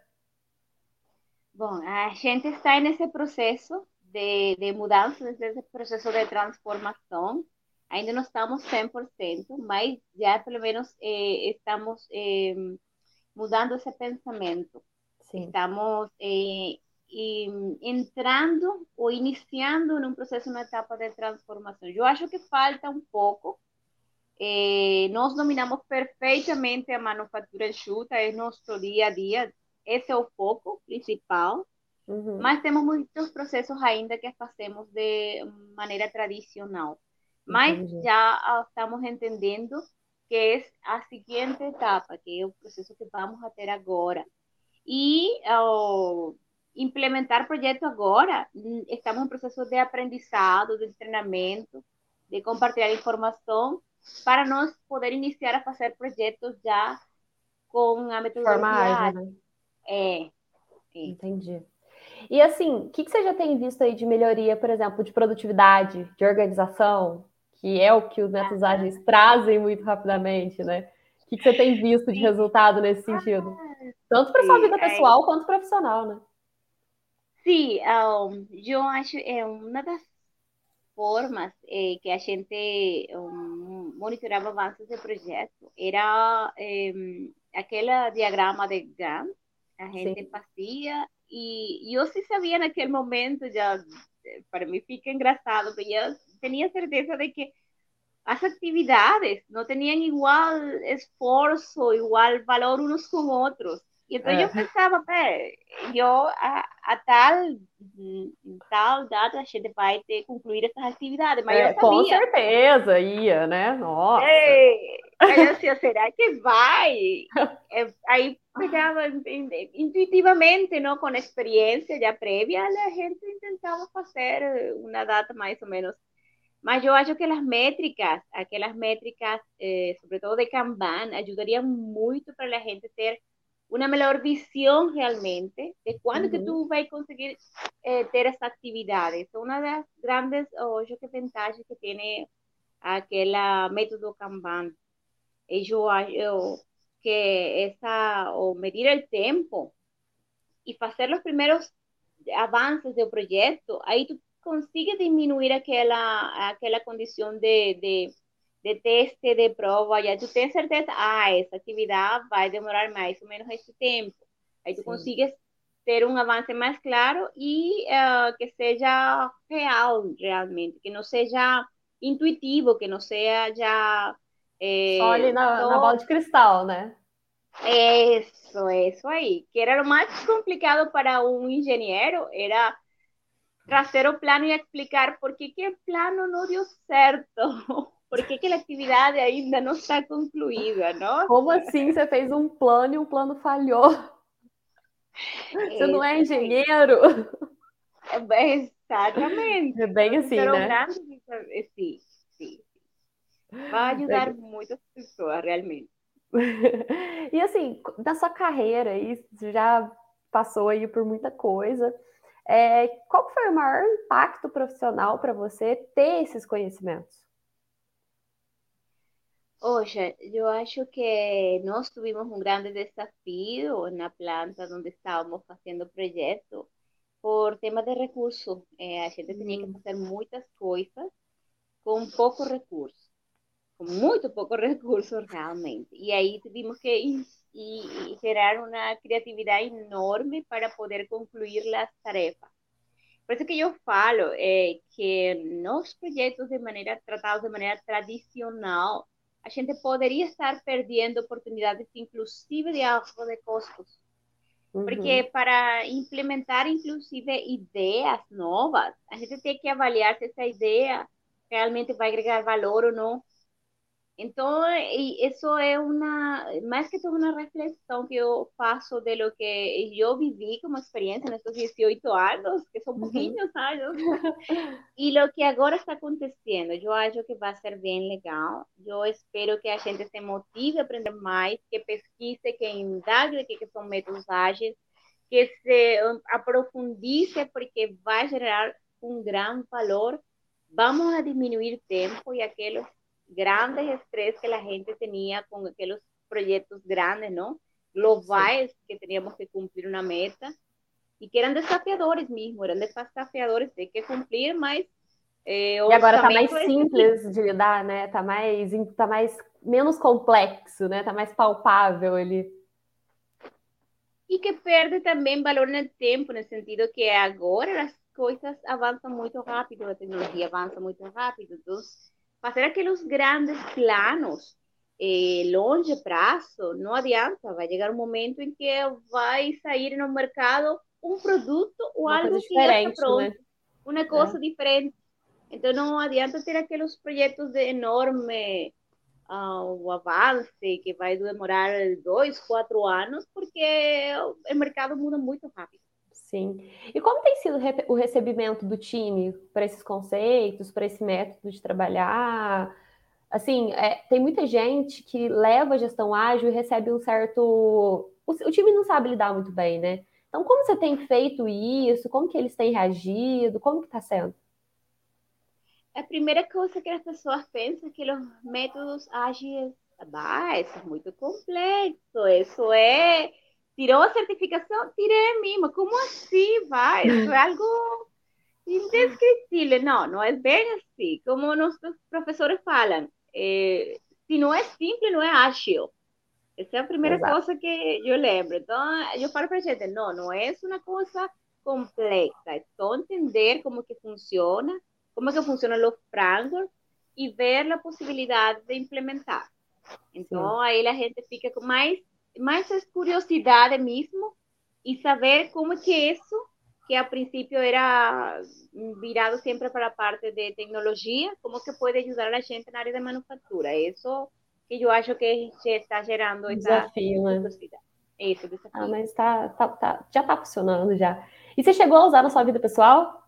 Bom, 1.61 1.83
a 1.87 2.09
gente 2.15 2.49
está 2.49 2.81
nesse 2.81 3.07
processo 3.09 3.87
de, 4.01 4.57
de 4.57 4.73
mudança, 4.73 5.23
nesse 5.23 5.61
processo 5.71 6.11
de 6.11 6.25
transformação. 6.27 7.45
Ainda 7.91 8.15
não 8.15 8.23
estamos 8.23 8.63
100%, 8.63 9.59
mas 9.59 9.99
já 10.19 10.39
pelo 10.39 10.59
menos 10.59 10.89
eh, 11.03 11.51
estamos 11.51 12.09
eh, 12.11 12.55
mudando 13.37 13.75
esse 13.75 13.93
pensamento. 13.93 14.83
Sim. 15.21 15.49
Estamos 15.49 16.09
eh, 16.19 16.79
entrando 17.83 18.89
ou 18.97 19.13
iniciando 19.13 20.01
num 20.01 20.15
processo, 20.15 20.49
numa 20.49 20.63
etapa 20.63 20.97
de 20.97 21.11
transformação. 21.11 21.91
Eu 21.91 22.07
acho 22.07 22.27
que 22.27 22.39
falta 22.39 22.89
um 22.89 23.03
pouco. 23.13 23.61
Eh, 24.41 25.09
nós 25.11 25.35
dominamos 25.37 25.81
perfeitamente 25.87 26.91
a 26.91 26.99
manufatura 26.99 27.69
enxuta, 27.69 28.15
é 28.17 28.33
nosso 28.33 28.81
dia 28.81 29.09
a 29.09 29.11
dia, 29.11 29.53
esse 29.91 30.11
é 30.13 30.17
o 30.17 30.29
foco 30.37 30.81
principal. 30.87 31.67
uhum. 32.07 32.39
mas 32.41 32.63
temos 32.63 32.85
muitos 32.85 33.31
processos 33.31 33.81
ainda 33.83 34.19
que 34.19 34.33
fazemos 34.33 34.89
de 34.91 35.45
maneira 35.77 36.09
tradicional. 36.11 36.99
Mas 37.47 37.79
Entendi. 37.79 38.03
já 38.03 38.65
estamos 38.69 39.03
entendendo 39.03 39.77
que 40.29 40.37
é 40.37 40.67
a 40.85 41.03
seguinte 41.03 41.63
etapa, 41.63 42.17
que 42.19 42.41
é 42.41 42.47
o 42.47 42.53
processo 42.53 42.95
que 42.95 43.05
vamos 43.13 43.43
a 43.43 43.51
ter 43.51 43.69
agora. 43.69 44.25
E 44.87 45.29
implementar 46.75 47.47
projeto 47.49 47.85
agora, 47.85 48.49
estamos 48.89 49.25
em 49.25 49.29
processo 49.29 49.65
de 49.67 49.77
aprendizado, 49.77 50.79
de 50.79 50.93
treinamento, 50.95 51.85
de 52.29 52.41
compartilhar 52.43 52.93
informação, 52.93 53.83
para 54.25 54.47
nós 54.47 54.73
poder 54.89 55.13
iniciar 55.13 55.55
a 55.57 55.63
fazer 55.63 55.97
projetos 55.97 56.57
já 56.65 57.01
com 57.69 58.11
a 58.11 58.21
metodologia. 58.21 58.61
Forma 58.61 58.69
ágil, 58.69 59.13
né? 59.13 59.33
É, 59.89 60.23
é. 60.23 60.31
Entendi. 60.95 61.63
E 62.29 62.41
assim, 62.41 62.75
o 62.75 62.91
que, 62.91 63.05
que 63.05 63.11
você 63.11 63.23
já 63.23 63.35
tem 63.35 63.59
visto 63.59 63.83
aí 63.83 63.95
de 63.95 64.05
melhoria, 64.05 64.57
por 64.57 64.71
exemplo, 64.71 65.03
de 65.03 65.13
produtividade, 65.13 66.09
de 66.17 66.25
organização, 66.25 67.25
que 67.61 67.81
é 67.81 67.93
o 67.93 68.09
que 68.09 68.23
os 68.23 68.31
métodos 68.31 68.63
ágeis 68.63 68.99
trazem 69.05 69.59
muito 69.59 69.85
rapidamente, 69.85 70.63
né? 70.63 70.91
O 71.23 71.31
que, 71.31 71.37
que 71.37 71.43
você 71.43 71.55
tem 71.55 71.81
visto 71.81 72.13
de 72.13 72.19
resultado 72.19 72.81
nesse 72.81 73.03
sentido? 73.03 73.57
Tanto 74.09 74.33
para 74.33 74.45
sua 74.45 74.61
vida 74.61 74.77
é. 74.77 74.79
pessoal 74.79 75.25
quanto 75.25 75.47
profissional, 75.47 76.07
né? 76.07 76.21
Sim, 77.43 77.81
um, 77.81 78.47
eu 78.53 78.83
acho 78.83 79.17
é 79.19 79.45
uma 79.45 79.83
das 79.83 80.03
formas 80.95 81.53
eh, 81.67 81.97
que 82.03 82.11
a 82.11 82.19
gente 82.19 83.09
um, 83.15 83.95
monitorava 83.97 84.51
avanços 84.51 84.87
de 84.87 84.99
projeto 84.99 85.73
era 85.79 86.53
eh, 86.59 86.93
aquele 87.55 88.11
diagrama 88.11 88.69
de 88.69 88.81
Gantt, 88.99 89.35
a 89.81 89.89
gente 89.91 90.25
Sim. 90.25 90.31
fazia 90.31 91.07
e, 91.31 91.91
e 91.91 91.95
eu 91.95 92.07
sim 92.07 92.23
sabia 92.25 92.59
naquele 92.59 92.91
momento, 92.91 93.51
já 93.51 93.79
para 94.51 94.67
mim 94.67 94.81
fica 94.87 95.11
engraçado, 95.11 95.75
porque 95.75 95.93
eu 95.93 96.15
tinha 96.41 96.69
certeza 96.71 97.17
de 97.17 97.29
que 97.31 97.53
as 98.25 98.43
atividades 98.43 99.43
não 99.49 99.65
tinham 99.65 99.97
igual 99.97 100.59
esforço, 100.85 101.93
igual 101.95 102.45
valor 102.45 102.81
uns 102.81 103.07
com 103.07 103.29
outros. 103.29 103.81
E 104.09 104.17
então 104.17 104.33
é. 104.33 104.45
eu 104.45 104.49
pensava, 104.49 105.05
eu 105.95 106.07
a, 106.07 106.69
a, 106.83 106.97
tal, 106.97 107.57
tal 108.69 109.09
data 109.09 109.39
a 109.39 109.45
gente 109.45 109.73
vai 109.75 110.03
ter 110.07 110.25
concluir 110.25 110.65
essas 110.65 110.93
atividades, 110.93 111.45
mas 111.45 111.57
é, 111.57 111.71
eu 111.71 111.75
sabia. 111.75 111.89
Com 111.89 112.05
certeza 112.05 112.99
ia, 112.99 113.47
né? 113.47 113.73
Nossa. 113.77 114.27
É, 114.27 114.99
eu 115.21 115.51
assim, 115.53 115.75
será 115.81 116.11
que 116.13 116.41
vai? 116.41 117.27
É, 117.71 117.93
aí 118.09 118.39
pegava 118.57 119.07
intuitivamente, 119.75 120.81
não, 120.81 120.97
com 120.99 121.09
experiência 121.11 121.99
já 122.01 122.13
prévia, 122.13 122.65
a 122.65 122.91
gente 122.91 123.21
tentava 123.41 123.87
fazer 123.93 124.75
uma 124.77 125.05
data 125.05 125.33
mais 125.35 125.61
ou 125.63 125.69
menos. 125.69 125.95
Mas 126.63 126.85
eu 126.85 126.93
acho 126.95 127.15
que 127.17 127.25
as 127.25 127.43
métricas, 127.43 128.23
aquelas 128.33 128.75
métricas, 128.75 129.41
eh, 129.59 129.97
sobretudo 130.01 130.37
de 130.37 130.47
Kanban, 130.47 131.11
ajudariam 131.17 131.63
muito 131.63 132.35
para 132.35 132.57
a 132.57 132.61
gente 132.61 132.89
ter 132.95 133.19
una 133.69 133.89
mejor 133.89 134.21
visión 134.23 134.93
realmente 134.95 135.75
de 135.85 135.99
cuándo 136.03 136.27
uh 136.27 136.31
-huh. 136.31 136.39
que 136.39 136.45
tú 136.45 136.69
vas 136.69 136.85
a 136.85 136.89
conseguir 136.91 137.39
eh, 137.83 138.05
ter 138.13 138.27
essa 138.27 138.47
atividade. 138.47 139.19
Então, 139.21 139.43
uma 139.43 139.61
das 139.61 139.87
grandes, 140.03 140.49
oh, 140.59 140.83
que 140.85 141.09
vantagens 141.09 141.67
que 141.67 141.77
tiene 141.77 142.29
aquele 142.81 143.69
método 143.71 144.15
Kanban 144.15 144.75
yo, 145.51 145.91
ah, 145.91 146.09
yo 146.09 146.59
que 147.03 147.67
esa, 147.67 148.33
o 148.35 148.55
medir 148.55 148.87
el 148.87 149.09
tempo 149.09 149.75
y 150.65 150.77
hacer 150.81 151.11
los 151.11 151.23
primeros 151.23 151.73
avances 152.37 152.95
del 152.95 153.09
proyecto, 153.11 153.81
ahí 153.85 154.07
tú 154.07 154.21
consigues 154.41 154.99
disminuir 154.99 155.53
aquella, 155.53 156.49
aquella 156.49 156.85
condición 156.85 157.41
de, 157.41 157.79
de, 157.81 158.15
de 158.63 158.81
teste, 158.81 159.35
de 159.35 159.51
prova, 159.51 160.01
ya 160.01 160.19
tú 160.19 160.27
tienes 160.29 160.53
certeza, 160.53 160.93
ah, 160.97 161.35
esa 161.35 161.57
actividad 161.57 162.21
va 162.33 162.43
a 162.43 162.51
demorar 162.51 162.93
más 162.93 163.23
o 163.23 163.27
menos 163.27 163.49
este 163.51 163.73
tiempo. 163.75 164.17
Ahí 164.65 164.75
tú 164.75 164.83
sí. 164.83 164.85
consigues 164.85 165.35
ter 165.85 166.07
um 166.07 166.17
avance 166.17 166.53
mais 166.55 166.79
claro 166.79 167.29
e 167.37 167.85
uh, 167.89 168.37
que 168.39 168.53
seja 168.57 169.31
real 169.49 170.15
realmente, 170.19 170.79
que 170.81 170.91
não 170.91 171.03
seja 171.03 171.67
intuitivo, 172.01 172.77
que 172.77 172.87
não 172.87 173.01
seja 173.01 173.53
já 173.55 174.17
É, 174.61 174.99
Só 174.99 175.13
ali 175.13 175.33
na, 175.33 175.61
só... 175.61 175.71
na 175.71 175.79
bola 175.79 175.97
de 175.97 176.07
cristal, 176.07 176.67
né? 176.67 176.95
Isso, 177.65 178.71
isso 178.71 179.09
aí. 179.09 179.47
Que 179.53 179.61
era 179.61 179.83
o 179.83 179.87
mais 179.87 180.25
complicado 180.27 180.91
para 180.91 181.23
um 181.25 181.49
engenheiro, 181.49 182.29
era 182.33 182.77
trazer 183.67 184.09
o 184.09 184.19
plano 184.19 184.45
e 184.45 184.53
explicar 184.53 185.19
por 185.19 185.37
que, 185.37 185.51
que 185.51 185.69
o 185.69 185.77
plano 185.87 186.27
não 186.27 186.47
deu 186.47 186.65
certo. 186.87 187.27
por 188.11 188.27
que, 188.27 188.39
que 188.39 188.53
a 188.53 188.57
atividade 188.57 189.19
ainda 189.19 189.61
não 189.61 189.73
está 189.73 190.03
concluída, 190.03 190.93
não? 190.95 191.27
Como 191.27 191.51
assim 191.51 191.93
você 191.93 192.07
fez 192.07 192.31
um 192.33 192.49
plano 192.49 192.95
e 192.95 192.99
o 192.99 193.07
plano 193.07 193.37
falhou? 193.37 193.91
Você 195.53 195.87
não 195.87 196.03
é 196.03 196.21
engenheiro? 196.21 197.29
É, 198.33 198.55
exatamente. 198.55 199.81
É 199.83 199.87
bem 199.87 200.17
assim, 200.17 200.37
né? 200.37 200.67
Grande, 200.67 200.95
sim, 201.75 202.01
Vai 203.71 203.95
ajudar 203.95 204.29
é. 204.29 204.33
muitas 204.33 204.79
pessoas, 204.95 205.43
realmente. 205.45 205.91
e 207.33 207.41
assim, 207.41 207.83
na 207.99 208.15
sua 208.15 208.31
carreira, 208.31 208.93
você 209.33 209.53
já 209.53 209.91
passou 210.31 210.69
aí 210.69 210.87
por 210.87 211.05
muita 211.05 211.31
coisa. 211.31 211.93
É, 212.49 212.89
qual 213.09 213.29
foi 213.33 213.49
o 213.49 213.55
maior 213.55 213.85
impacto 213.85 214.49
profissional 214.49 215.19
para 215.19 215.33
você 215.33 215.77
ter 215.95 216.23
esses 216.23 216.47
conhecimentos? 216.47 217.25
Oye, 219.63 220.17
yo 220.33 220.49
acho 220.49 220.87
que 220.87 221.61
nós 221.65 221.91
tuvimos 221.91 222.27
un 222.27 222.41
grande 222.41 222.73
desafío 222.73 223.91
na 223.91 224.09
planta 224.09 224.67
onde 224.73 224.89
estávamos 224.89 225.45
fazendo 225.47 225.87
projeto 225.87 226.71
por 227.21 227.59
tema 227.59 227.83
de 227.83 227.95
recursos. 227.95 228.63
Eh, 228.79 229.05
a 229.05 229.11
gente 229.11 229.35
tinha 229.35 229.67
que 229.67 229.73
fazer 229.73 229.97
muitas 229.97 230.45
coisas 230.57 231.11
com 231.85 232.11
pouco 232.11 232.45
recurso, 232.45 233.10
com 233.81 233.91
muito 233.91 234.29
pouco 234.29 234.57
recurso 234.57 235.25
realmente. 235.27 235.89
E 235.93 236.13
aí 236.13 236.39
tivemos 236.43 236.79
que 236.79 237.25
e, 237.55 237.81
e 238.13 238.19
gerar 238.21 238.59
uma 238.63 238.95
criatividade 238.97 239.69
enorme 239.69 240.45
para 240.45 240.69
poder 240.69 241.09
concluir 241.09 241.75
as 241.75 241.89
tarefas. 242.03 242.51
Por 243.27 243.37
isso 243.37 243.47
que 243.47 243.59
eu 243.59 243.75
falo 243.83 244.35
é, 244.35 244.75
que 244.91 245.35
nos 245.63 245.95
projetos 245.95 246.51
de 246.51 246.59
maneira 246.59 247.01
tratados 247.07 247.43
de 247.43 247.49
maneira 247.49 247.81
tradicional 247.87 249.09
a 249.43 249.49
gente 249.49 249.75
poderia 249.81 250.27
estar 250.27 250.63
perdendo 250.63 251.21
oportunidades, 251.21 251.89
inclusive 251.95 252.73
de 252.73 252.83
ahorro 252.83 253.25
de 253.27 253.39
custos. 253.39 253.99
Uhum. 254.75 254.85
Porque 254.85 255.31
para 255.33 255.87
implementar, 255.87 256.67
inclusive, 256.67 257.33
ideias 257.51 258.21
novas, 258.31 258.93
a 259.11 259.17
gente 259.17 259.41
tem 259.41 259.59
que 259.59 259.71
avaliar 259.71 260.19
se 260.19 260.27
essa 260.27 260.45
ideia 260.45 261.09
realmente 261.51 261.95
vai 261.95 262.09
agregar 262.09 262.43
valor 262.43 262.85
ou 262.85 262.93
não 262.93 263.23
entonces, 264.23 264.83
y 264.99 265.19
eso 265.23 265.59
es 265.59 265.79
una, 265.79 266.47
más 266.65 266.91
que 266.91 267.01
todo 267.01 267.13
una 267.13 267.35
reflexión 267.35 268.07
que 268.07 268.17
yo 268.17 268.51
paso 268.55 269.01
de 269.01 269.17
lo 269.17 269.35
que 269.35 269.91
yo 269.97 270.19
viví 270.19 270.61
como 270.61 270.77
experiencia 270.77 271.27
en 271.29 271.35
estos 271.35 271.55
18 271.55 272.15
años, 272.15 272.63
que 272.71 272.81
son 272.83 273.01
poquitos 273.01 273.51
años, 273.55 273.95
y 274.95 275.13
lo 275.13 275.31
que 275.33 275.47
ahora 275.47 275.77
está 275.77 275.95
aconteciendo. 275.95 276.75
Yo 276.75 276.91
creo 277.13 277.25
que 277.27 277.35
va 277.37 277.49
a 277.49 277.61
ser 277.63 277.79
bien 277.79 278.09
legal. 278.09 278.65
Yo 278.77 279.07
espero 279.07 279.59
que 279.63 279.71
la 279.71 279.79
gente 279.79 280.07
se 280.07 280.21
motive 280.21 280.81
a 280.81 280.83
aprender 280.83 281.15
más, 281.15 281.53
que 281.71 281.81
pesquise, 281.81 282.57
que 282.59 282.69
indague 282.69 283.47
que, 283.47 283.57
que 283.57 283.69
son 283.69 283.89
métodos 283.89 284.27
ágiles, 284.29 284.77
que 285.31 285.51
se 285.63 286.05
um, 286.05 286.21
aprofundice 286.31 287.47
porque 287.47 287.97
va 288.07 288.21
a 288.21 288.29
generar 288.29 288.77
un 289.01 289.25
gran 289.25 289.65
valor. 289.71 290.23
Vamos 290.69 291.15
a 291.15 291.23
disminuir 291.23 291.81
tiempo 291.89 292.35
y 292.35 292.43
aquellos 292.43 292.87
grandes 293.31 293.89
estrés 293.89 294.39
que 294.41 294.49
la 294.49 294.61
gente 294.61 294.95
tenía 294.97 295.45
con 295.49 295.67
aquellos 295.67 296.01
proyectos 296.29 296.83
grandes, 296.85 297.33
¿no? 297.33 297.61
Globales, 297.93 298.71
sí. 298.73 298.79
que 298.89 298.99
teníamos 298.99 299.35
que 299.37 299.49
cumplir 299.49 299.87
una 299.87 300.03
meta 300.03 300.53
y 301.19 301.29
que 301.29 301.39
eran 301.39 301.55
desafiadores 301.55 302.31
mismo, 302.31 302.65
eran 302.65 302.81
desafiadores, 302.81 303.75
tem 303.75 303.91
que 303.91 304.03
cumprir, 304.03 304.55
mas 304.55 304.87
é, 305.45 305.77
e 305.77 305.93
agora 305.93 306.17
está 306.17 306.31
mais 306.31 306.51
simples 306.65 307.33
de 307.33 307.43
lidar, 307.43 307.85
né? 307.85 308.07
Está 308.07 308.23
mais, 308.23 308.71
tá 308.95 309.07
mais 309.07 309.37
menos 309.63 309.99
complexo, 309.99 310.89
né? 310.89 311.01
Está 311.01 311.13
mais 311.13 311.33
palpável 311.35 312.19
ele. 312.19 312.51
E 314.29 314.39
que 314.39 314.53
perde 314.53 315.01
também 315.01 315.43
valor 315.43 315.67
no 315.67 315.89
tempo, 315.99 316.33
no 316.33 316.43
sentido 316.45 316.91
que 316.93 317.09
agora 317.09 317.83
as 317.83 318.01
coisas 318.15 318.57
avançam 318.65 319.11
muito 319.11 319.41
rápido, 319.41 319.85
a 319.85 319.95
tecnologia 319.95 320.47
avança 320.47 320.79
muito 320.79 321.03
rápido, 321.05 321.55
então 321.55 321.77
fazer 322.41 322.65
aqueles 322.65 323.03
grandes 323.03 323.59
planos 323.75 324.57
eh, 325.01 325.45
longe 325.51 325.97
prazo, 326.03 326.75
não 326.77 326.95
adianta, 326.95 327.55
vai 327.55 327.67
chegar 327.69 327.91
um 327.91 327.97
momento 327.97 328.41
em 328.41 328.55
que 328.55 328.71
vai 329.11 329.55
sair 329.63 329.97
no 329.97 330.13
mercado 330.13 330.79
um 331.03 331.19
produto 331.19 331.81
ou 331.95 332.05
uma 332.05 332.19
algo 332.19 332.39
que 332.41 332.55
já 332.55 332.83
está 332.83 333.03
pronto, 333.03 333.23
né? 333.23 333.35
uma 333.85 334.05
coisa 334.05 334.37
é. 334.37 334.41
diferente. 334.41 334.95
Então 335.51 335.73
não 335.73 335.99
adianta 335.99 336.45
ter 336.45 336.57
aqueles 336.57 336.97
projetos 336.97 337.51
de 337.51 337.71
enorme 337.71 338.73
uh, 339.29 339.91
avance 339.91 340.53
que 340.61 340.95
vai 340.95 341.17
demorar 341.17 341.73
dois, 342.05 342.39
quatro 342.41 342.87
anos, 342.87 343.27
porque 343.33 344.13
o 344.51 344.55
mercado 344.55 344.97
muda 344.97 345.17
muito 345.17 345.51
rápido. 345.57 345.83
Sim. 346.31 346.59
E 346.95 347.01
como 347.01 347.23
tem 347.23 347.35
sido 347.37 347.59
o 347.89 347.95
recebimento 347.95 348.65
do 348.65 348.77
time 348.77 349.33
para 349.53 349.65
esses 349.65 349.83
conceitos, 349.83 350.71
para 350.71 350.87
esse 350.87 351.03
método 351.03 351.51
de 351.51 351.61
trabalhar? 351.61 352.73
Assim, 353.29 353.73
é, 353.73 353.97
tem 354.09 354.21
muita 354.21 354.47
gente 354.47 355.03
que 355.03 355.29
leva 355.29 355.75
a 355.75 355.79
gestão 355.79 356.15
ágil 356.15 356.49
e 356.49 356.53
recebe 356.53 356.93
um 356.93 357.01
certo. 357.01 357.41
O, 358.25 358.33
o 358.33 358.51
time 358.53 358.73
não 358.73 358.85
sabe 358.85 359.09
lidar 359.09 359.35
muito 359.35 359.51
bem, 359.51 359.81
né? 359.81 360.05
Então, 360.29 360.45
como 360.45 360.65
você 360.65 360.77
tem 360.77 360.97
feito 361.09 361.49
isso? 361.49 362.09
Como 362.09 362.29
que 362.29 362.39
eles 362.39 362.55
têm 362.55 362.71
reagido? 362.73 363.59
Como 363.59 363.81
que 363.81 363.89
está 363.89 364.01
sendo? 364.01 364.33
A 365.97 366.05
primeira 366.05 366.45
coisa 366.45 366.81
que 366.81 366.89
as 366.89 367.03
pessoas 367.03 367.45
pensam 367.49 367.89
é 367.89 367.93
que 367.93 368.09
os 368.09 368.45
métodos 368.45 369.09
ágeis, 369.11 369.73
ah, 370.15 370.61
isso 370.61 370.79
é 370.79 370.83
muito 370.85 371.13
complexo, 371.13 372.29
isso 372.29 372.73
é 372.73 373.33
tiró 373.81 374.03
certificación, 374.13 374.93
tiré 374.95 375.41
mismo. 375.41 375.73
¿Cómo 375.73 375.93
así 376.05 376.51
va? 376.71 377.01
Es 377.01 377.27
algo 377.31 377.65
indescriptible. 378.67 379.81
No, 379.81 380.07
no 380.07 380.23
es 380.23 380.43
bien 380.43 380.67
así. 380.77 381.23
Como 381.25 381.57
nuestros 381.57 381.97
profesores 382.11 382.61
falan, 382.63 383.11
eh, 383.33 383.99
si 384.27 384.39
no 384.39 384.53
es 384.53 384.67
simple, 384.77 385.11
no 385.11 385.23
es 385.23 385.31
ágil. 385.33 385.87
Esa 386.59 386.77
es 386.77 386.83
la 386.83 386.89
primera 386.89 387.15
Exacto. 387.15 387.37
cosa 387.37 387.59
que 387.59 388.03
yo 388.05 388.19
lembro. 388.19 388.59
Entonces, 388.59 389.19
yo 389.19 389.33
para 389.33 389.49
presente, 389.49 389.89
no, 389.89 390.13
no 390.13 390.31
es 390.31 390.63
una 390.63 390.81
cosa 390.81 391.33
compleja. 391.63 392.57
Es 392.57 392.67
todo 392.77 392.97
entender 392.97 393.63
cómo 393.63 393.83
que 393.85 393.95
funciona, 393.95 394.79
cómo 395.15 395.33
que 395.33 395.41
funcionan 395.41 395.81
los 395.81 395.95
frameworks 396.11 396.75
y 397.15 397.33
ver 397.33 397.65
la 397.65 397.81
posibilidad 397.81 398.61
de 398.65 398.75
implementar. 398.75 399.45
Entonces, 400.13 400.67
sí. 400.67 400.69
ahí 400.69 400.83
la 400.83 400.95
gente 400.95 401.25
fica 401.31 401.51
com 401.51 401.65
mais 401.65 401.99
mais 402.39 402.71
é 402.71 402.81
curiosidade 402.93 403.79
mesmo 403.79 404.35
e 404.85 405.01
saber 405.01 405.51
como 405.51 405.79
que 405.79 405.93
isso, 405.93 406.37
que 406.87 406.95
a 406.95 407.05
princípio 407.05 407.59
era 407.59 408.41
virado 409.01 409.39
sempre 409.39 409.71
para 409.71 409.89
a 409.89 409.91
parte 409.91 410.33
de 410.33 410.55
tecnologia, 410.55 411.33
como 411.43 411.63
que 411.63 411.73
pode 411.73 411.99
ajudar 411.99 412.33
a 412.33 412.41
gente 412.41 412.71
na 412.71 412.81
área 412.81 412.93
de 412.93 413.01
manufatura. 413.01 413.75
Isso 413.75 414.29
que 414.69 414.81
eu 414.81 414.91
acho 414.91 415.15
que 415.17 415.51
está 415.65 416.03
gerando 416.03 416.47
essa 416.47 416.57
desafio, 416.57 417.23
né? 417.23 417.43
Isso, 418.19 418.47
desafio. 418.49 418.71
Ah, 418.73 418.87
mas 418.87 419.13
tá, 419.13 419.49
tá, 419.51 419.69
tá 419.69 420.07
já 420.13 420.21
está 420.21 420.37
funcionando 420.37 420.97
já. 420.97 421.27
E 421.57 421.63
você 421.63 421.73
chegou 421.73 421.99
a 421.99 422.07
usar 422.07 422.23
na 422.23 422.31
sua 422.31 422.45
vida 422.45 422.61
pessoal? 422.61 423.19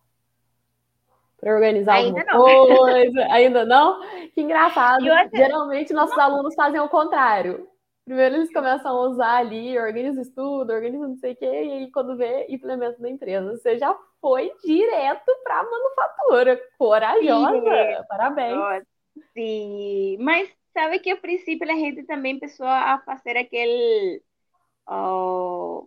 Para 1.38 1.54
organizar 1.54 1.94
Ainda 1.94 2.25
alguma 2.30 2.68
não. 2.68 2.76
coisa? 2.76 3.21
Ainda 3.32 3.64
não? 3.64 4.00
Que 4.32 4.42
engraçado. 4.42 5.04
Geralmente 5.35 5.92
nossos 5.92 6.16
alunos 6.16 6.54
fazem 6.54 6.78
o 6.78 6.88
contrário 6.88 7.72
Primeiro 8.04 8.37
eles 8.37 8.52
começam 8.52 8.90
a 8.90 9.09
usar 9.09 9.37
ali, 9.37 9.78
organiza 9.78 10.21
estudo, 10.21 10.73
organiza 10.73 11.06
não 11.06 11.16
sei 11.16 11.32
o 11.32 11.37
quê, 11.37 11.47
e 11.47 11.73
aí 11.73 11.90
quando 11.92 12.16
vê, 12.16 12.47
implementa 12.49 12.97
na 13.00 13.09
empresa. 13.11 13.56
Você 13.56 13.78
já 13.78 13.97
foi 14.21 14.52
direto 14.64 15.32
para 15.44 15.61
a 15.61 15.64
manufatura. 15.64 16.61
Corajosa! 16.78 17.61
Sim. 17.61 18.06
Parabéns! 18.09 18.85
Sim, 19.35 20.16
mas 20.21 20.50
sabe 20.73 20.99
que 20.99 21.11
a 21.11 21.16
princípio 21.16 21.71
a 21.71 21.75
gente 21.75 22.02
também 22.04 22.38
começou 22.38 22.66
a 22.66 22.99
fazer 23.04 23.37
aquele 23.37 24.23
oh, 24.88 25.87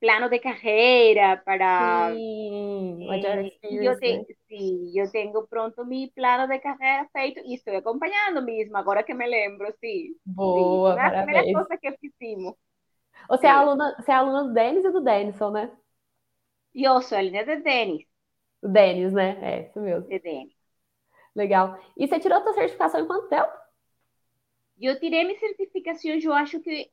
plano 0.00 0.28
de 0.28 0.38
carreira 0.38 1.36
para... 1.44 2.12
Sim, 2.12 3.08
eh, 3.10 3.52
eu, 3.62 3.98
te, 3.98 4.24
eu 4.94 5.10
tenho 5.10 5.46
pronto 5.46 5.84
meu 5.84 6.08
plano 6.14 6.46
de 6.46 6.58
carreira 6.58 7.08
feito 7.12 7.40
e 7.40 7.54
estou 7.54 7.76
acompanhando 7.76 8.42
mesmo, 8.42 8.76
agora 8.76 9.02
que 9.02 9.14
me 9.14 9.26
lembro, 9.26 9.72
sim. 9.80 10.14
Boa, 10.24 10.94
sim, 10.94 11.00
a 11.00 11.10
primeira 11.10 11.52
coisa 11.52 11.78
que 11.78 11.96
fizemos. 11.98 12.54
Você 13.28 13.46
é, 13.46 13.50
aluna, 13.50 13.96
você 13.98 14.10
é 14.10 14.14
aluna 14.14 14.44
do 14.44 14.54
Denis 14.54 14.84
e 14.84 14.90
do 14.90 15.00
Denison, 15.00 15.50
né? 15.50 15.70
Eu 16.74 17.02
sou 17.02 17.18
aluna 17.18 17.44
do 17.44 17.62
Denis. 17.62 18.06
Do 18.62 18.68
Denis, 18.68 19.12
né? 19.12 19.38
É, 19.42 19.68
isso 19.68 19.80
mesmo. 19.80 20.08
De 20.08 20.18
Denis. 20.18 20.54
Legal. 21.34 21.78
E 21.96 22.06
você 22.06 22.18
tirou 22.18 22.38
a 22.38 22.42
sua 22.42 22.54
certificação 22.54 23.00
em 23.00 23.06
quanto 23.06 23.28
tempo? 23.28 23.52
Eu 24.80 24.98
tirei 24.98 25.24
minha 25.24 25.38
certificação, 25.38 26.10
eu 26.12 26.32
acho 26.32 26.60
que 26.60 26.90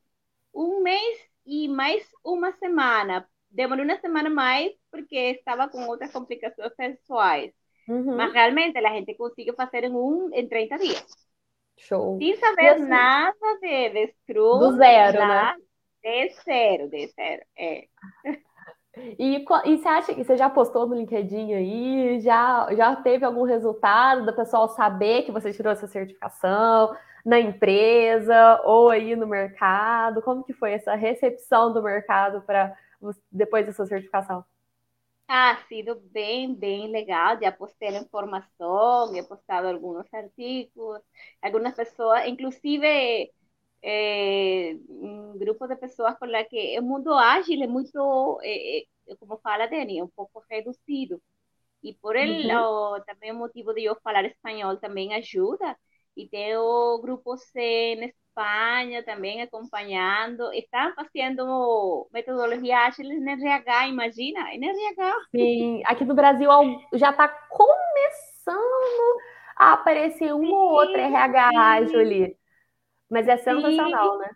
um 0.52 0.82
mês 0.82 1.18
e 1.46 1.68
mais 1.68 2.06
uma 2.24 2.52
semana. 2.52 3.26
Demorou 3.50 3.84
uma 3.84 3.98
semana 4.00 4.28
mais 4.28 4.72
porque 4.90 5.16
estava 5.16 5.68
com 5.68 5.86
outras 5.86 6.10
complicações 6.12 6.72
pessoais. 6.76 7.52
Uhum. 7.88 8.16
Mas 8.16 8.32
realmente 8.32 8.76
a 8.76 8.94
gente 8.94 9.14
conseguiu 9.14 9.54
fazer 9.54 9.84
em, 9.84 9.94
um, 9.94 10.30
em 10.34 10.48
30 10.48 10.76
dias. 10.78 11.06
Show. 11.78 12.18
Sem 12.18 12.36
saber 12.36 12.68
assim, 12.68 12.86
nada 12.86 13.58
de, 13.60 14.08
Scrum. 14.08 14.58
Do 14.58 14.76
zero, 14.76 15.18
né? 15.18 15.26
nada, 15.26 15.58
né? 15.58 16.28
De 16.28 16.34
zero, 16.42 16.88
de 16.88 17.06
zero. 17.08 17.42
É. 17.56 17.86
E, 19.18 19.44
e 19.64 19.78
você 19.78 19.88
acha 19.88 20.14
que 20.14 20.24
você 20.24 20.36
já 20.36 20.50
postou 20.50 20.86
no 20.86 20.94
LinkedIn 20.94 21.54
aí? 21.54 22.20
Já, 22.20 22.68
já 22.74 22.96
teve 22.96 23.24
algum 23.24 23.44
resultado 23.44 24.26
do 24.26 24.34
pessoal 24.34 24.68
saber 24.68 25.22
que 25.22 25.32
você 25.32 25.52
tirou 25.52 25.72
essa 25.72 25.86
certificação? 25.86 26.94
na 27.26 27.40
empresa 27.40 28.62
ou 28.64 28.88
aí 28.88 29.16
no 29.16 29.26
mercado? 29.26 30.22
Como 30.22 30.44
que 30.44 30.52
foi 30.52 30.74
essa 30.74 30.94
recepção 30.94 31.72
do 31.72 31.82
mercado 31.82 32.40
para 32.42 32.72
depois 33.32 33.66
da 33.66 33.72
sua 33.72 33.84
certificação? 33.84 34.44
Ha 35.28 35.56
sido 35.66 35.96
bem, 36.12 36.54
bem 36.54 36.88
legal. 36.88 37.36
Já 37.40 37.50
postei 37.50 37.88
a 37.88 38.00
informação, 38.00 39.12
he 39.16 39.22
postado 39.24 39.66
alguns 39.66 40.06
artigos, 40.14 41.00
algumas 41.42 41.74
pessoas, 41.74 42.28
inclusive 42.28 43.32
eh, 43.82 44.76
um 44.88 45.38
grupo 45.38 45.66
de 45.66 45.76
pessoas 45.76 46.18
com 46.18 46.26
que 46.48 46.78
o 46.78 46.82
mundo 46.82 47.12
ágil 47.14 47.62
é 47.62 47.66
muito, 47.66 48.40
eh, 48.42 48.84
como 49.18 49.38
fala 49.38 49.66
Dani, 49.66 50.02
um 50.02 50.08
pouco 50.08 50.42
reduzido. 50.50 51.20
E 51.82 51.94
por 51.94 52.16
ele, 52.16 52.52
uhum. 52.52 53.00
também 53.06 53.32
o 53.32 53.36
motivo 53.36 53.72
de 53.74 53.84
eu 53.84 53.96
falar 54.02 54.24
espanhol 54.24 54.76
também 54.78 55.14
ajuda, 55.14 55.76
y 56.16 56.28
tengo 56.28 57.00
grupos 57.02 57.42
en 57.54 58.04
España 58.04 59.04
también 59.04 59.42
acompañando. 59.42 60.50
Están 60.50 60.94
haciendo 60.96 62.08
metodologia 62.10 62.86
ágil 62.86 63.12
en 63.12 63.28
RH, 63.28 63.88
imagina, 63.88 64.52
en 64.52 64.64
RH. 64.64 65.12
Sim, 65.30 65.82
aqui 65.84 66.04
no 66.04 66.14
Brasil 66.14 66.48
já 66.94 67.10
está 67.10 67.28
começando 67.28 69.20
a 69.56 69.74
aparecer 69.74 70.32
um 70.32 70.50
ou 70.50 70.72
outro 70.72 70.98
RH 70.98 71.50
ágil 71.54 72.00
ali. 72.00 72.36
Mas 73.08 73.28
é 73.28 73.36
sensacional, 73.36 74.12
sim. 74.12 74.18
né? 74.18 74.30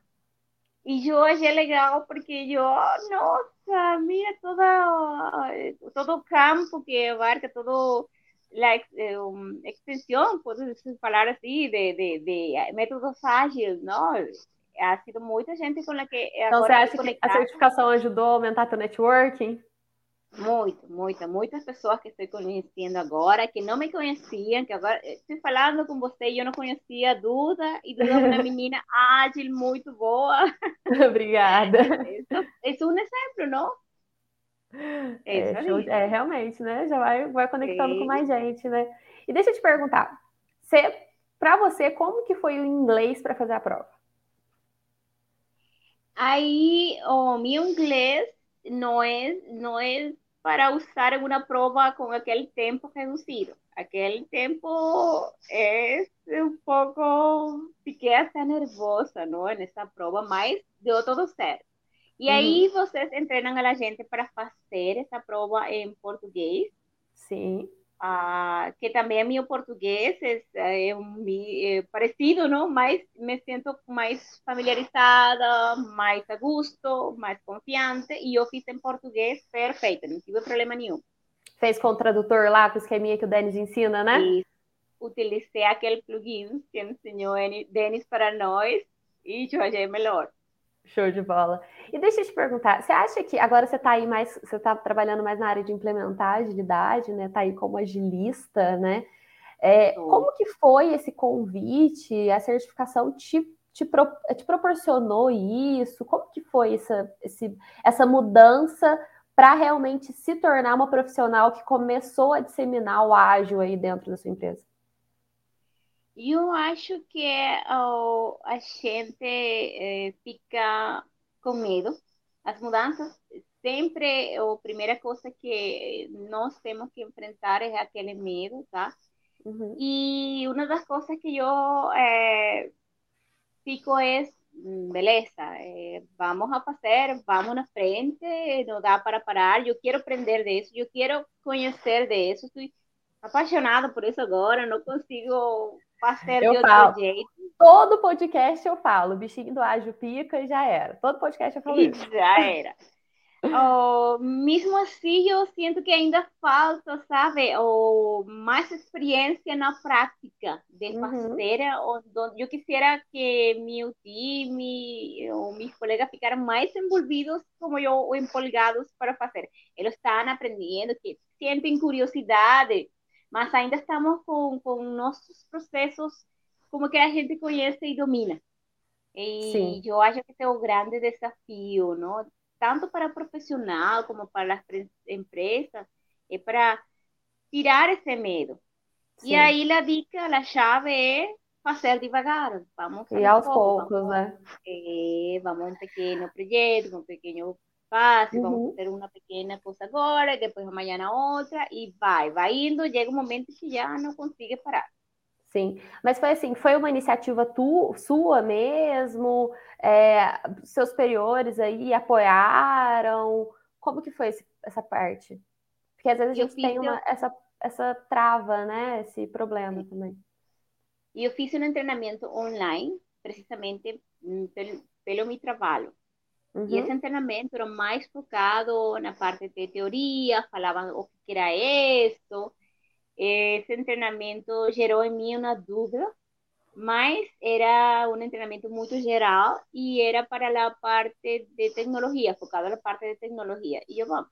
E 0.85 1.09
eu 1.09 1.23
achei 1.23 1.53
legal 1.53 2.07
porque 2.07 2.33
eu, 2.33 2.63
nossa, 2.63 3.99
mira 4.01 4.35
toda, 4.41 5.53
todo 5.93 6.15
o 6.15 6.25
campo 6.25 6.83
que 6.83 7.09
abarca, 7.09 7.49
todo 7.49 8.09
la 8.53 8.77
eh, 8.77 9.17
extensión, 9.65 10.43
puedo 10.43 10.65
falar 11.01 11.29
así, 11.29 11.69
de, 11.69 11.93
de, 11.95 12.19
de, 12.21 12.73
métodos 12.73 13.23
ágeis, 13.23 13.83
não? 13.83 14.13
Ha 14.81 14.97
sido 15.05 15.21
muita 15.21 15.55
gente 15.57 15.85
com 15.85 15.93
a 15.93 16.07
que 16.07 16.31
então, 16.35 16.63
você 16.63 16.73
acha 16.73 16.97
que 16.97 17.19
a 17.21 17.33
certificação 17.33 17.91
ajudou 17.91 18.25
a 18.25 18.33
aumentar 18.33 18.67
teu 18.67 18.79
networking? 18.79 19.63
Muito, 20.39 20.87
muito. 20.89 21.29
Muitas 21.29 21.65
pessoas 21.65 22.01
que 22.01 22.09
estou 22.09 22.29
conhecendo 22.29 22.97
agora, 22.97 23.49
que 23.49 23.61
não 23.61 23.77
me 23.77 23.91
conheciam, 23.91 24.65
que 24.65 24.73
agora 24.73 25.01
estou 25.05 25.39
falando 25.41 25.87
com 25.87 25.99
você 25.99 26.31
e 26.31 26.39
eu 26.39 26.45
não 26.45 26.53
conhecia 26.53 27.11
a 27.11 27.15
Duda, 27.15 27.65
e 27.85 27.95
Duda 27.95 28.11
é 28.11 28.17
uma 28.17 28.43
menina 28.43 28.83
ágil, 28.89 29.53
muito 29.53 29.93
boa. 29.93 30.37
Obrigada. 31.09 31.79
É, 32.63 32.71
é 32.71 32.85
um 32.85 32.99
exemplo, 32.99 33.47
não? 33.49 33.73
É, 35.25 35.39
é, 35.39 35.87
é, 35.89 36.07
realmente, 36.07 36.63
né? 36.63 36.87
Já 36.87 36.99
vai, 36.99 37.29
vai 37.31 37.49
conectando 37.49 37.99
com 37.99 38.05
mais 38.05 38.29
gente, 38.29 38.69
né? 38.69 38.87
E 39.27 39.33
deixa 39.33 39.51
eu 39.51 39.55
te 39.55 39.61
perguntar, 39.61 40.17
você, 40.63 40.97
para 41.39 41.57
você, 41.57 41.91
como 41.91 42.25
que 42.25 42.37
foi 42.37 42.61
o 42.61 42.65
inglês 42.65 43.21
para 43.21 43.35
fazer 43.35 43.55
a 43.55 43.61
prova? 43.61 43.89
Aí, 46.15 46.99
o 47.07 47.39
meu 47.39 47.67
inglês 47.67 48.29
no 48.65 49.03
es, 49.03 49.43
no 49.51 49.81
es 49.81 50.15
para 50.43 50.75
usar 50.75 51.15
en 51.15 51.23
una 51.25 51.47
prueba 51.47 51.95
con 51.97 52.15
aquel 52.15 52.51
tiempo 52.55 52.91
reducido. 52.95 53.57
Aquel 53.77 54.29
tiempo 54.31 55.33
es 55.49 56.11
un 56.27 56.59
poco, 56.65 57.71
fiquei 57.85 58.15
até 58.15 58.45
nervosa, 58.45 59.27
¿no? 59.27 59.49
En 59.49 59.63
esa 59.63 59.91
prueba, 59.91 60.23
más 60.23 60.53
dio 60.81 61.05
todo 61.05 61.27
certo. 61.29 61.65
Y 62.19 62.29
ahí 62.29 62.69
uh 62.69 62.71
-huh. 62.71 62.75
vocês 62.75 63.11
entrenam 63.13 63.57
a 63.57 63.63
la 63.63 63.75
gente 63.75 64.05
para 64.05 64.31
hacer 64.37 64.99
esa 64.99 65.23
prueba 65.23 65.71
en 65.71 65.95
portugués. 65.97 66.71
Sí. 67.15 67.71
Uh, 68.03 68.73
que 68.81 68.89
também 68.89 69.23
meu 69.25 69.45
português 69.45 70.17
é, 70.23 70.89
é, 70.89 70.97
um, 70.97 71.23
é, 71.29 71.83
parecido, 71.93 72.49
não? 72.49 72.67
Mas 72.67 73.03
me 73.15 73.39
sinto 73.41 73.77
mais 73.87 74.41
familiarizada, 74.43 75.77
mais 75.95 76.25
a 76.31 76.37
gosto, 76.37 77.15
mais 77.19 77.39
confiante, 77.45 78.15
e 78.15 78.35
eu 78.35 78.47
fiz 78.47 78.67
em 78.69 78.79
português 78.79 79.47
perfeito, 79.53 80.09
não 80.09 80.19
tive 80.19 80.41
problema 80.41 80.75
nenhum. 80.75 80.99
Fez 81.59 81.79
com 81.79 81.89
o 81.89 81.97
tradutor 81.97 82.51
lá, 82.51 82.71
com 82.71 82.79
o 82.79 82.83
esqueminha 82.83 83.19
que 83.19 83.27
o 83.27 83.29
Denis 83.29 83.55
ensina, 83.55 84.03
né? 84.03 84.19
E 84.19 84.47
utilizei 84.99 85.65
aquele 85.65 86.01
plugin 86.01 86.65
que 86.73 86.81
ensinou 86.81 87.35
Denis 87.69 88.07
para 88.09 88.33
nós, 88.33 88.83
e 89.27 89.47
eu 89.53 89.63
achei 89.63 89.87
melhor. 89.87 90.31
Show 90.95 91.11
de 91.11 91.23
bola. 91.23 91.61
E 91.93 91.99
deixa 91.99 92.21
eu 92.21 92.25
te 92.25 92.33
perguntar, 92.33 92.83
você 92.83 92.93
acha 92.93 93.23
que 93.23 93.39
agora 93.39 93.67
você 93.67 93.77
está 93.77 93.91
aí 93.93 94.07
mais, 94.07 94.39
você 94.43 94.57
está 94.57 94.75
trabalhando 94.75 95.23
mais 95.23 95.39
na 95.39 95.49
área 95.49 95.63
de 95.63 95.73
implementar 95.73 96.39
agilidade, 96.39 97.13
né? 97.13 97.27
Está 97.27 97.41
aí 97.41 97.53
como 97.55 97.79
agilista, 97.79 98.77
né? 98.77 99.05
É, 99.63 99.93
como 99.93 100.33
que 100.33 100.47
foi 100.59 100.95
esse 100.95 101.13
convite? 101.13 102.31
A 102.31 102.41
certificação 102.41 103.13
te, 103.13 103.47
te, 103.73 103.85
pro, 103.85 104.07
te 104.37 104.45
proporcionou 104.45 105.31
isso? 105.31 106.05
Como 106.05 106.31
que 106.31 106.41
foi 106.41 106.75
essa, 106.75 107.13
esse, 107.23 107.57
essa 107.85 108.07
mudança 108.07 108.99
para 109.37 109.55
realmente 109.55 110.13
se 110.13 110.35
tornar 110.37 110.75
uma 110.75 110.91
profissional 110.91 111.53
que 111.53 111.65
começou 111.65 112.33
a 112.33 112.41
disseminar 112.41 113.07
o 113.07 113.15
ágil 113.15 113.61
aí 113.61 113.77
dentro 113.77 114.11
da 114.11 114.17
sua 114.17 114.31
empresa? 114.31 114.70
Eu 116.23 116.53
acho 116.53 117.01
que 117.09 117.25
oh, 117.71 118.39
a 118.45 118.59
gente 118.59 119.17
eh, 119.23 120.15
fica 120.23 121.03
com 121.43 121.55
medo. 121.55 121.97
As 122.45 122.61
mudanças, 122.61 123.19
sempre 123.63 124.37
a 124.37 124.57
primeira 124.63 125.01
coisa 125.01 125.31
que 125.41 126.09
nós 126.29 126.59
temos 126.61 126.91
que 126.93 127.03
enfrentar 127.03 127.63
é 127.63 127.79
aquele 127.79 128.13
medo, 128.15 128.67
tá? 128.71 128.95
Uhum. 129.47 129.77
E 129.79 130.47
uma 130.49 130.67
das 130.67 130.85
coisas 130.85 131.19
que 131.21 131.39
eu 131.39 131.93
é, 131.93 132.71
fico 133.65 133.97
é, 133.99 134.31
beleza, 134.93 135.31
é, 135.39 136.03
vamos 136.19 136.53
a 136.53 136.61
fazer, 136.61 137.23
vamos 137.27 137.55
na 137.55 137.67
frente, 137.69 138.19
não 138.67 138.81
dá 138.83 138.99
para 138.99 139.21
parar, 139.21 139.67
eu 139.67 139.79
quero 139.81 139.99
aprender 139.99 140.45
disso, 140.45 140.73
eu 140.75 140.87
quero 140.93 141.25
conhecer 141.43 142.07
disso, 142.09 142.47
estou 142.47 142.63
apaixonada 143.23 143.89
por 143.89 144.05
isso 144.05 144.21
agora, 144.21 144.67
não 144.67 144.83
consigo 144.83 145.79
fazer 146.01 146.43
eu 146.43 146.53
de 146.53 146.57
outro 146.59 146.71
falo. 146.71 146.99
jeito. 146.99 147.31
Todo 147.59 147.99
podcast 147.99 148.67
eu 148.67 148.77
falo, 148.79 149.17
bichinho 149.17 149.55
do 149.55 149.61
ágil 149.61 149.93
pica 149.93 150.41
e 150.41 150.47
já 150.47 150.65
era. 150.65 150.95
Todo 150.97 151.21
podcast 151.21 151.57
eu 151.57 151.63
falo 151.63 151.81
isso. 151.81 152.11
Já 152.11 152.41
era. 152.41 152.75
oh, 153.45 154.19
mesmo 154.19 154.77
assim, 154.79 155.29
eu 155.29 155.47
sinto 155.47 155.83
que 155.83 155.91
ainda 155.91 156.27
falta, 156.41 157.03
sabe, 157.09 157.57
oh, 157.57 158.25
mais 158.27 158.71
experiência 158.71 159.57
na 159.57 159.73
prática 159.81 160.63
de 160.69 160.89
uhum. 160.89 161.01
fazer. 161.01 161.61
Uhum. 161.61 162.35
Eu 162.37 162.49
quisiera 162.49 163.03
que 163.11 163.55
meu 163.65 163.95
time 164.03 165.31
ou 165.33 165.55
meus 165.55 165.75
colegas 165.77 166.11
ficaram 166.11 166.39
mais 166.39 166.75
envolvidos 166.75 167.43
como 167.59 167.79
eu, 167.79 168.15
empolgados 168.15 168.89
para 168.99 169.15
fazer. 169.15 169.49
Eles 169.77 169.95
estão 169.95 170.29
aprendendo, 170.29 170.95
que 171.03 171.19
sentem 171.39 171.79
curiosidade 171.79 172.89
mas 173.31 173.53
ainda 173.55 173.77
estamos 173.77 174.23
com, 174.25 174.59
com 174.61 174.83
nossos 174.83 175.47
processos 175.51 176.27
como 176.71 176.89
que 176.89 176.99
a 176.99 177.09
gente 177.09 177.37
conhece 177.39 177.79
e 177.83 177.97
domina. 177.97 178.41
E 179.15 179.53
Sim. 179.53 179.83
eu 179.85 180.01
acho 180.01 180.23
que 180.25 180.33
esse 180.33 180.43
é 180.43 180.49
o 180.49 180.61
grande 180.61 181.01
desafio, 181.01 181.95
não? 181.97 182.25
Tanto 182.59 182.89
para 182.91 183.09
profissional 183.09 184.05
como 184.05 184.27
para 184.29 184.55
as 184.55 184.87
empresas, 185.09 185.87
é 186.31 186.39
para 186.39 186.81
tirar 187.51 187.89
esse 187.91 188.17
medo. 188.17 188.59
Sim. 189.19 189.31
E 189.31 189.35
aí 189.35 189.71
a 189.73 189.81
dica, 189.81 190.27
a 190.27 190.43
chave 190.45 190.93
é 190.93 191.35
fazer 191.63 191.99
devagar. 191.99 192.63
Vamos 192.77 193.11
e 193.11 193.25
aos 193.25 193.45
pouco, 193.45 193.89
poucos, 193.89 193.91
vamos, 193.91 194.11
né? 194.11 194.39
É, 194.67 195.41
vamos 195.43 195.73
um 195.73 195.77
pequeno 195.77 196.31
projeto, 196.33 196.97
um 196.97 197.03
pequeno 197.03 197.59
fácil, 197.91 198.43
uhum. 198.43 198.51
vamos 198.51 198.77
fazer 198.77 198.89
uma 198.89 199.09
pequena 199.09 199.61
coisa 199.61 199.85
agora, 199.85 200.39
depois 200.39 200.67
amanhã 200.67 201.11
outra, 201.11 201.67
e 201.71 201.93
vai, 202.01 202.31
vai 202.31 202.55
indo, 202.55 202.85
chega 202.85 203.11
um 203.11 203.15
momento 203.15 203.53
que 203.53 203.69
já 203.71 203.89
não 203.99 204.15
consiga 204.15 204.57
parar. 204.57 204.89
Sim, 205.51 205.81
mas 206.03 206.19
foi 206.19 206.31
assim, 206.31 206.55
foi 206.55 206.77
uma 206.77 206.89
iniciativa 206.89 207.45
tu, 207.45 207.93
sua 207.97 208.41
mesmo? 208.41 209.53
É, 209.83 210.41
seus 210.63 210.91
superiores 210.91 211.59
aí 211.59 211.93
apoiaram? 211.93 213.51
Como 213.81 214.01
que 214.01 214.13
foi 214.13 214.29
esse, 214.29 214.47
essa 214.63 214.81
parte? 214.81 215.41
Porque 215.97 216.09
às 216.09 216.19
vezes 216.19 216.39
a 216.39 216.43
gente 216.43 216.55
tem 216.55 216.79
uma, 216.79 217.03
essa, 217.05 217.35
essa 217.61 217.95
trava, 218.09 218.65
né? 218.65 219.01
Esse 219.01 219.27
problema 219.27 219.85
também. 219.85 220.17
E 221.15 221.25
eu 221.25 221.33
fiz 221.33 221.53
um 221.53 221.73
treinamento 221.73 222.27
online, 222.27 222.97
precisamente 223.21 224.01
hum, 224.23 224.49
pelo, 224.55 224.85
pelo 225.05 225.27
meu 225.27 225.41
trabalho. 225.41 225.93
Uhum. 226.55 226.67
E 226.69 226.79
esse 226.79 226.99
treinamento 226.99 227.55
era 227.55 227.67
mais 227.67 228.07
focado 228.13 228.99
na 229.01 229.13
parte 229.13 229.49
de 229.49 229.69
teoria, 229.69 230.47
falavam 230.51 230.99
o 230.99 231.09
que 231.27 231.33
era 231.33 231.55
isso. 231.55 232.53
Esse 233.17 233.85
treinamento 233.85 234.53
gerou 234.73 235.05
em 235.05 235.11
mim 235.11 235.37
uma 235.37 235.55
dúvida, 235.55 236.07
mas 236.75 237.29
era 237.43 238.09
um 238.09 238.19
treinamento 238.31 238.69
muito 238.71 239.01
geral 239.01 239.61
e 239.75 240.01
era 240.03 240.25
para 240.25 240.67
a 240.67 240.71
parte 240.73 241.47
de 241.57 241.71
tecnologia, 241.75 242.35
focado 242.35 242.69
na 242.69 242.77
parte 242.77 243.07
de 243.07 243.17
tecnologia. 243.19 243.83
E 243.89 244.01
eu, 244.01 244.07
vamos, 244.07 244.31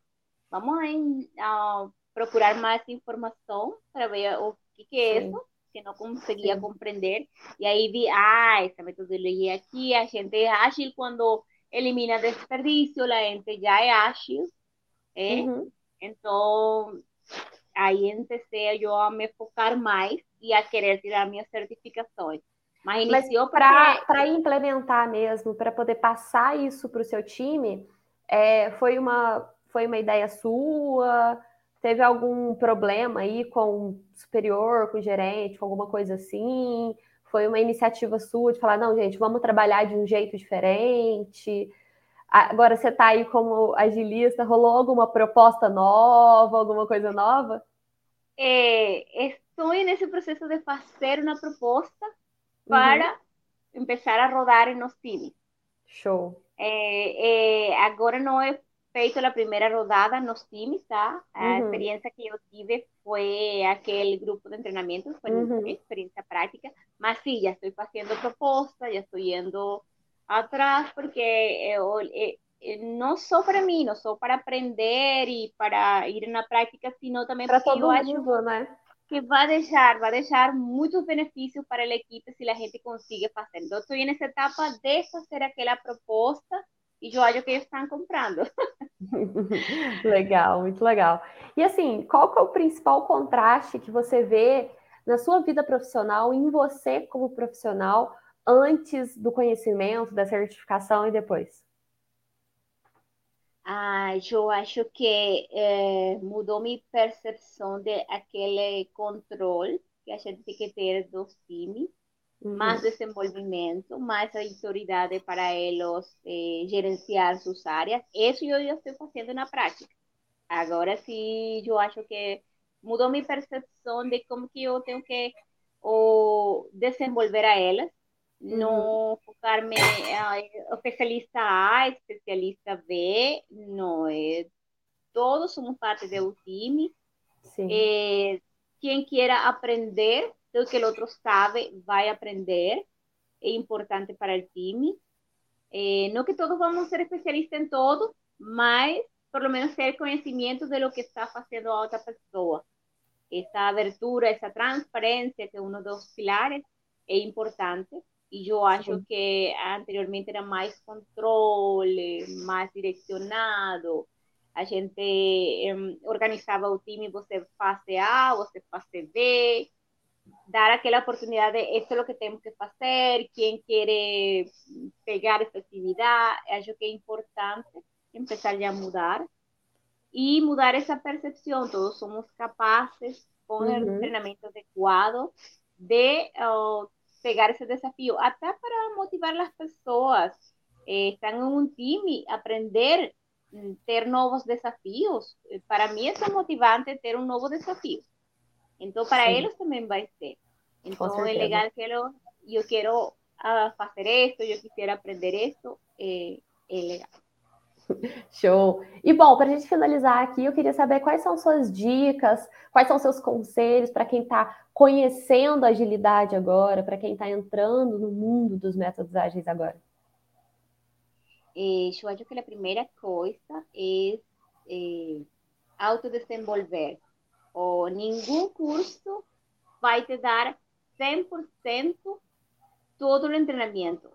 vamos 0.50 1.28
a, 1.38 1.88
procurar 2.14 2.56
mais 2.60 2.82
informação 2.88 3.76
para 3.92 4.08
ver 4.08 4.38
o 4.40 4.56
que, 4.74 4.84
que 4.86 5.00
é 5.00 5.18
Sim. 5.20 5.28
isso, 5.28 5.42
que 5.72 5.82
não 5.82 5.94
conseguia 5.94 6.54
Sim. 6.54 6.60
compreender. 6.60 7.28
E 7.60 7.66
aí 7.66 7.90
vi, 7.92 8.08
ah, 8.08 8.64
essa 8.64 8.82
metodologia 8.82 9.54
aqui, 9.54 9.94
a 9.94 10.06
gente 10.06 10.46
ágil 10.46 10.92
quando 10.96 11.44
elimina 11.70 12.18
desperdício, 12.18 13.06
la 13.06 13.20
gente 13.20 13.58
ya 13.58 13.78
es 13.78 13.92
ágil, 13.92 14.52
¿eh? 15.14 15.42
Uhum. 15.42 15.70
Então, 16.00 17.02
aí 17.74 18.10
empecé 18.10 18.76
eu 18.76 18.94
a 18.94 19.10
me 19.10 19.28
focar 19.28 19.76
mais 19.76 20.20
e 20.40 20.52
a 20.52 20.62
querer 20.62 21.00
tirar 21.00 21.28
minhas 21.28 21.48
certificações. 21.48 22.40
Mas 22.84 23.04
iniciou 23.04 23.48
para 23.48 23.96
porque... 24.06 24.26
implementar 24.28 25.10
mesmo, 25.10 25.54
para 25.54 25.72
poder 25.72 25.96
passar 25.96 26.56
isso 26.58 26.88
para 26.88 27.02
o 27.02 27.04
seu 27.04 27.22
time, 27.22 27.86
é, 28.28 28.70
foi, 28.72 28.98
uma, 28.98 29.48
foi 29.70 29.86
uma 29.86 29.98
ideia 29.98 30.28
sua? 30.28 31.38
Teve 31.82 32.02
algum 32.02 32.54
problema 32.54 33.20
aí 33.20 33.44
com 33.50 33.90
o 33.90 34.04
superior, 34.14 34.90
com 34.90 34.98
o 34.98 35.02
gerente, 35.02 35.58
com 35.58 35.66
alguma 35.66 35.86
coisa 35.88 36.14
assim? 36.14 36.94
Foi 37.30 37.46
uma 37.46 37.58
iniciativa 37.58 38.18
sua 38.18 38.52
de 38.52 38.60
falar, 38.60 38.78
não, 38.78 38.94
gente, 38.94 39.18
vamos 39.18 39.40
trabalhar 39.40 39.84
de 39.84 39.94
um 39.94 40.06
jeito 40.06 40.36
diferente. 40.36 41.70
Agora 42.28 42.76
você 42.76 42.88
está 42.88 43.06
aí 43.06 43.24
como 43.26 43.74
agilista, 43.76 44.44
rolou 44.44 44.76
alguma 44.76 45.06
proposta 45.06 45.68
nova, 45.68 46.58
alguma 46.58 46.86
coisa 46.86 47.12
nova? 47.12 47.62
É, 48.36 49.26
estou 49.26 49.70
nesse 49.70 50.06
processo 50.06 50.46
de 50.46 50.60
fazer 50.60 51.20
uma 51.20 51.38
proposta 51.38 52.06
para 52.66 53.18
uhum. 53.74 53.80
começar 53.80 54.20
a 54.20 54.28
rodar 54.28 54.76
nos 54.76 54.94
times. 54.96 55.32
Show. 55.86 56.42
É, 56.56 57.70
é, 57.70 57.84
agora 57.84 58.18
não 58.18 58.40
é 58.40 58.60
feito 58.98 59.24
a 59.24 59.30
primeira 59.30 59.72
rodada 59.72 60.20
nos 60.20 60.42
times, 60.50 60.82
tá? 60.88 61.22
A 61.32 61.44
uhum. 61.44 61.58
experiência 61.64 62.10
que 62.10 62.26
eu 62.26 62.36
tive 62.50 62.84
foi 63.04 63.62
aquele 63.64 64.16
grupo 64.16 64.50
de 64.50 64.58
treinamento, 64.58 65.14
foi 65.20 65.30
uhum. 65.30 65.64
experiência 65.68 66.24
prática, 66.28 66.68
mas 66.98 67.16
sim, 67.18 67.40
já 67.40 67.52
estou 67.52 67.70
fazendo 67.72 68.20
proposta, 68.20 68.92
já 68.92 68.98
estou 68.98 69.20
indo 69.20 69.80
atrás, 70.26 70.90
porque 70.94 71.20
eu, 71.20 72.00
eu, 72.00 72.98
não 72.98 73.16
só 73.16 73.44
para 73.44 73.62
mim, 73.62 73.84
não 73.84 73.94
só 73.94 74.16
para 74.16 74.34
aprender 74.34 75.28
e 75.28 75.54
para 75.56 76.08
ir 76.08 76.26
na 76.26 76.42
prática, 76.42 76.92
sino 76.98 77.24
também 77.24 77.46
para 77.46 77.60
todo 77.60 77.92
eu 77.92 78.12
mundo, 78.12 78.32
acho 78.32 78.42
né? 78.42 78.66
que 79.06 79.20
vai 79.20 79.46
deixar, 79.46 80.00
vai 80.00 80.10
deixar 80.10 80.52
muitos 80.52 81.06
benefícios 81.06 81.64
para 81.68 81.84
a 81.84 81.86
equipe 81.86 82.32
se 82.32 82.48
a 82.48 82.54
gente 82.54 82.80
conseguir 82.80 83.30
fazer. 83.32 83.64
Então, 83.64 83.78
estou 83.78 83.96
nessa 83.96 84.24
etapa 84.24 84.70
de 84.82 85.04
fazer 85.04 85.42
aquela 85.44 85.76
proposta 85.76 86.64
e 87.00 87.14
eu 87.14 87.22
acho 87.22 87.42
que 87.42 87.50
eles 87.50 87.62
estão 87.64 87.88
comprando. 87.88 88.42
legal, 90.04 90.62
muito 90.62 90.82
legal. 90.82 91.22
E 91.56 91.62
assim, 91.62 92.02
qual 92.02 92.32
que 92.32 92.38
é 92.38 92.42
o 92.42 92.48
principal 92.48 93.06
contraste 93.06 93.78
que 93.78 93.90
você 93.90 94.22
vê 94.22 94.70
na 95.06 95.16
sua 95.16 95.40
vida 95.40 95.62
profissional, 95.62 96.34
em 96.34 96.50
você 96.50 97.00
como 97.02 97.30
profissional, 97.30 98.14
antes 98.46 99.16
do 99.16 99.32
conhecimento, 99.32 100.14
da 100.14 100.26
certificação 100.26 101.06
e 101.06 101.10
depois? 101.10 101.64
Ah, 103.64 104.12
eu 104.30 104.50
acho 104.50 104.84
que 104.86 105.46
é, 105.52 106.16
mudou 106.18 106.60
minha 106.60 106.80
percepção 106.90 107.80
de 107.80 108.04
aquele 108.08 108.86
controle 108.94 109.80
que 110.04 110.10
a 110.10 110.16
gente 110.16 110.42
tem 110.42 110.56
que 110.56 110.72
ter 110.72 111.08
dos 111.10 111.34
times 111.46 111.90
mais 112.40 112.82
desenvolvimento, 112.82 113.98
mais 113.98 114.34
autoridade 114.34 115.20
para 115.20 115.54
eles 115.54 116.16
eh, 116.24 116.66
gerenciar 116.68 117.36
suas 117.38 117.64
áreas. 117.66 118.02
Isso 118.14 118.44
eu 118.44 118.62
já 118.64 118.74
estou 118.74 119.08
fazendo 119.12 119.34
na 119.34 119.46
prática. 119.46 119.90
Agora 120.48 120.96
sim, 120.98 121.62
eu 121.66 121.78
acho 121.78 122.02
que 122.04 122.42
mudou 122.82 123.10
minha 123.10 123.24
percepção 123.24 124.08
de 124.08 124.24
como 124.24 124.48
que 124.48 124.62
eu 124.64 124.80
tenho 124.80 125.02
que 125.02 125.32
ou 125.80 126.68
desenvolver 126.72 127.44
a 127.44 127.58
elas, 127.58 127.90
não 128.40 129.18
focar-me 129.24 129.76
em 129.76 130.74
especialista 130.74 131.38
A, 131.40 131.88
especialista 131.88 132.76
B, 132.86 133.42
não 133.50 134.06
é. 134.08 134.46
Todos 135.12 135.54
somos 135.54 135.76
parte 135.78 136.08
do 136.08 136.34
time. 136.44 136.92
É, 137.68 138.40
quem 138.80 139.04
queira 139.04 139.48
aprender 139.48 140.32
lo 140.52 140.66
que 140.66 140.78
el 140.78 140.84
otro 140.84 141.06
sabe, 141.06 141.70
va 141.88 142.00
a 142.00 142.12
aprender, 142.12 142.86
es 143.40 143.52
importante 143.54 144.14
para 144.14 144.34
el 144.34 144.48
time. 144.50 144.94
Eh, 145.70 146.10
no 146.14 146.24
que 146.24 146.34
todos 146.34 146.58
vamos 146.58 146.86
a 146.86 146.88
ser 146.88 147.02
especialistas 147.02 147.60
en 147.60 147.70
todo, 147.70 148.14
mas 148.38 148.98
por 149.30 149.42
lo 149.42 149.50
menos 149.50 149.76
ter 149.76 149.96
conhecimento 149.96 150.66
de 150.66 150.80
lo 150.80 150.90
que 150.92 151.02
está 151.02 151.24
haciendo 151.24 151.72
a 151.72 151.82
otra 151.82 152.02
persona. 152.04 152.62
Esa 153.30 153.68
abertura, 153.68 154.30
esa 154.30 154.52
transparencia, 154.52 155.48
que 155.48 155.58
es 155.58 155.62
uno 155.62 155.82
de 155.82 155.90
los 155.90 156.12
pilares, 156.14 156.64
es 157.06 157.22
importante. 157.24 158.02
Y 158.30 158.46
yo 158.46 158.66
acho 158.66 159.00
que 159.08 159.54
anteriormente 159.64 160.30
era 160.30 160.42
más 160.42 160.80
control, 160.82 161.88
más 162.44 162.72
direccionado. 162.72 164.08
A 164.54 164.64
gente 164.66 165.02
eh, 165.02 165.98
organizaba 166.02 166.70
o 166.70 166.78
time, 166.80 167.10
você 167.10 167.46
fase 167.56 167.96
A, 167.98 168.34
você 168.34 168.60
fase 168.70 169.02
B, 169.14 169.70
dar 170.48 170.72
aquela 170.72 171.00
oportunidade 171.00 171.58
de 171.58 171.78
isso 171.78 171.92
é 171.92 172.00
o 172.00 172.04
que 172.06 172.14
temos 172.14 172.40
que 172.40 172.50
fazer, 172.52 173.28
quem 173.34 173.62
quer 173.66 174.46
pegar 175.04 175.42
essa 175.42 175.58
atividade, 175.58 176.40
acho 176.50 176.74
que 176.76 176.86
é 176.86 176.90
importante 176.90 177.68
empezar 178.14 178.54
a 178.62 178.72
mudar 178.72 179.26
y 180.10 180.40
mudar 180.40 180.74
esa 180.74 181.00
percepción. 181.00 181.70
Todos 181.70 181.98
somos 181.98 182.30
capaces, 182.32 183.28
con 183.46 183.70
el 183.70 183.88
entrenamiento 183.88 184.48
adecuado, 184.48 185.32
de 185.76 186.30
uh, 186.36 186.86
pegar 187.22 187.50
ese 187.50 187.66
desafío, 187.66 188.18
hasta 188.20 188.46
para 188.46 188.76
motivar 188.96 189.32
a 189.34 189.44
las 189.44 189.54
personas. 189.54 190.32
Eh, 190.86 191.10
están 191.14 191.36
en 191.36 191.42
un 191.42 191.74
team 191.74 192.02
y 192.06 192.24
aprender, 192.30 193.14
mm, 193.50 193.74
ter 193.86 194.08
nuevos 194.08 194.44
desafíos. 194.46 195.38
Eh, 195.50 195.60
para 195.66 195.92
mí 195.92 196.08
es 196.08 196.18
motivante 196.32 196.98
ter 197.02 197.16
un 197.16 197.26
nuevo 197.26 197.48
desafío. 197.50 198.02
Entonces, 198.78 199.10
para 199.10 199.30
ellos 199.30 199.56
también 199.56 199.88
va 199.90 199.96
a 199.96 200.06
ser. 200.18 200.36
Entonces, 200.84 201.26
es 201.26 201.38
legal 201.38 201.72
que 201.74 201.88
lo, 201.88 202.14
yo 202.46 202.62
quiero 202.62 203.08
uh, 203.44 203.72
hacer 203.78 204.06
esto, 204.06 204.44
yo 204.44 204.60
quisiera 204.60 204.94
aprender 204.94 205.34
esto, 205.34 205.78
eh, 205.98 206.40
es 206.68 206.84
legal. 206.84 207.10
Show! 208.32 208.84
E 209.02 209.12
bom, 209.12 209.36
para 209.36 209.46
a 209.46 209.54
gente 209.54 209.68
finalizar 209.68 210.22
aqui, 210.22 210.44
eu 210.44 210.52
queria 210.52 210.72
saber 210.72 211.00
quais 211.00 211.22
são 211.22 211.36
suas 211.36 211.72
dicas, 211.72 212.48
quais 212.70 212.86
são 212.86 212.98
seus 212.98 213.18
conselhos 213.20 213.90
para 213.90 214.04
quem 214.04 214.22
está 214.22 214.66
conhecendo 214.72 215.64
a 215.64 215.68
agilidade 215.68 216.36
agora, 216.36 216.82
para 216.82 216.98
quem 216.98 217.12
está 217.12 217.28
entrando 217.28 217.98
no 217.98 218.10
mundo 218.10 218.56
dos 218.56 218.76
métodos 218.76 219.16
ágeis 219.16 219.46
agora. 219.48 219.76
Eh, 221.56 221.90
eu 222.02 222.08
acho 222.08 222.24
que 222.24 222.38
a 222.38 222.42
primeira 222.42 222.86
coisa 223.00 223.64
é 223.74 224.20
eh, 224.70 225.22
autodesenvolver. 225.76 226.98
Ou 227.52 227.88
nenhum 227.88 228.48
curso 228.48 229.24
vai 229.80 230.04
te 230.04 230.16
dar 230.16 230.56
100% 230.96 232.20
todo 232.98 233.26
o 233.26 233.46
treinamento. 233.46 234.10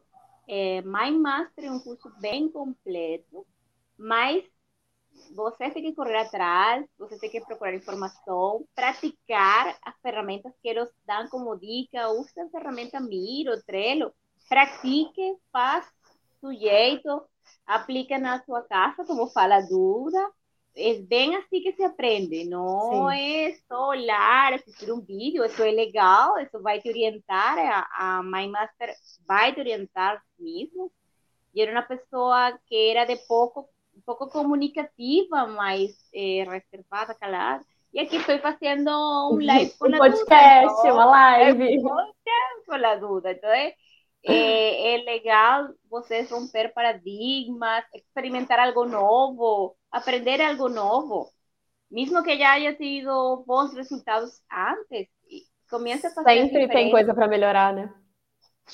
É, 0.48 0.82
Mind 0.82 1.22
Master 1.22 1.66
é 1.66 1.72
um 1.72 1.80
curso 1.80 2.12
bem 2.20 2.50
completo 2.50 3.46
mas 3.98 4.44
você 5.36 5.70
tem 5.72 5.84
que 5.84 5.94
correr 5.94 6.18
atrás, 6.18 6.86
você 6.98 7.18
tem 7.18 7.30
que 7.30 7.42
procurar 7.42 7.74
informação, 7.74 8.66
praticar 8.76 9.78
as 9.82 9.96
ferramentas 10.02 10.52
que 10.62 10.68
eles 10.68 10.90
dão 11.06 11.28
como 11.30 11.56
dica, 11.56 12.10
use 12.10 12.40
a 12.40 12.50
ferramenta 12.50 13.00
Miro, 13.00 13.62
Trello, 13.64 14.14
pratique, 14.50 15.38
faz 15.52 15.88
do 16.42 16.54
jeito, 16.54 17.24
aplica 17.66 18.18
na 18.20 18.44
sua 18.44 18.62
casa, 18.64 19.06
como 19.06 19.28
fala 19.28 19.58
a 19.58 19.62
Duda, 19.62 20.32
es 20.76 21.08
ven 21.08 21.36
así 21.36 21.62
que 21.62 21.74
se 21.74 21.86
aprende, 21.86 22.46
no 22.46 23.10
sí. 23.12 23.18
es 23.20 23.64
solar, 23.68 24.54
asistir 24.54 24.92
un 24.92 25.06
vídeo, 25.06 25.44
eso 25.44 25.64
es 25.64 25.74
legal, 25.74 26.32
eso 26.42 26.62
vai 26.62 26.82
te 26.82 26.90
orientar, 26.90 27.60
a, 27.60 27.88
a 27.98 28.24
My 28.24 28.48
Master 28.48 28.94
vai 29.26 29.54
te 29.54 29.62
orientar 29.62 30.22
mesmo. 30.38 30.92
E 31.54 31.62
era 31.62 31.72
uma 31.72 31.84
pessoa 31.84 32.58
que 32.66 32.90
era 32.90 33.06
de 33.06 33.16
pouco, 33.28 33.70
um 33.96 34.02
pouco 34.02 34.28
comunicativa, 34.28 35.46
mas 35.46 35.92
eh, 36.12 36.44
reservada, 36.44 37.14
calada. 37.14 37.64
E 37.94 38.00
aqui 38.00 38.16
estou 38.16 38.40
fazendo 38.40 38.90
um 39.32 39.38
live 39.38 39.72
com 39.78 39.88
um 39.88 39.94
a 39.94 39.98
podcast, 40.00 40.82
Duda. 40.82 41.06
Live. 41.06 41.78
Um 41.78 41.84
podcast 41.84 43.00
Duda. 43.00 43.32
Então, 43.34 43.50
é, 43.52 43.76
eh, 44.26 44.96
é, 44.96 45.04
legal 45.04 45.70
vocês 45.88 46.32
romper 46.32 46.74
paradigmas, 46.74 47.86
experimentar 47.94 48.58
algo 48.58 48.86
novo. 48.86 49.76
Aprender 49.94 50.42
algo 50.42 50.68
nuevo. 50.68 51.32
Mismo 51.90 52.24
que 52.24 52.38
ya 52.38 52.54
haya 52.54 52.76
sido 52.76 53.44
bons 53.46 53.74
resultados 53.76 54.42
antes, 54.50 55.08
comienza 55.70 56.08
a 56.08 56.12
fazer 56.12 56.30
Sempre 56.30 56.62
diferente. 56.62 56.74
tem 56.74 56.92
coisa 56.92 57.14
para 57.14 57.28
melhorar, 57.28 57.72
né? 57.72 57.94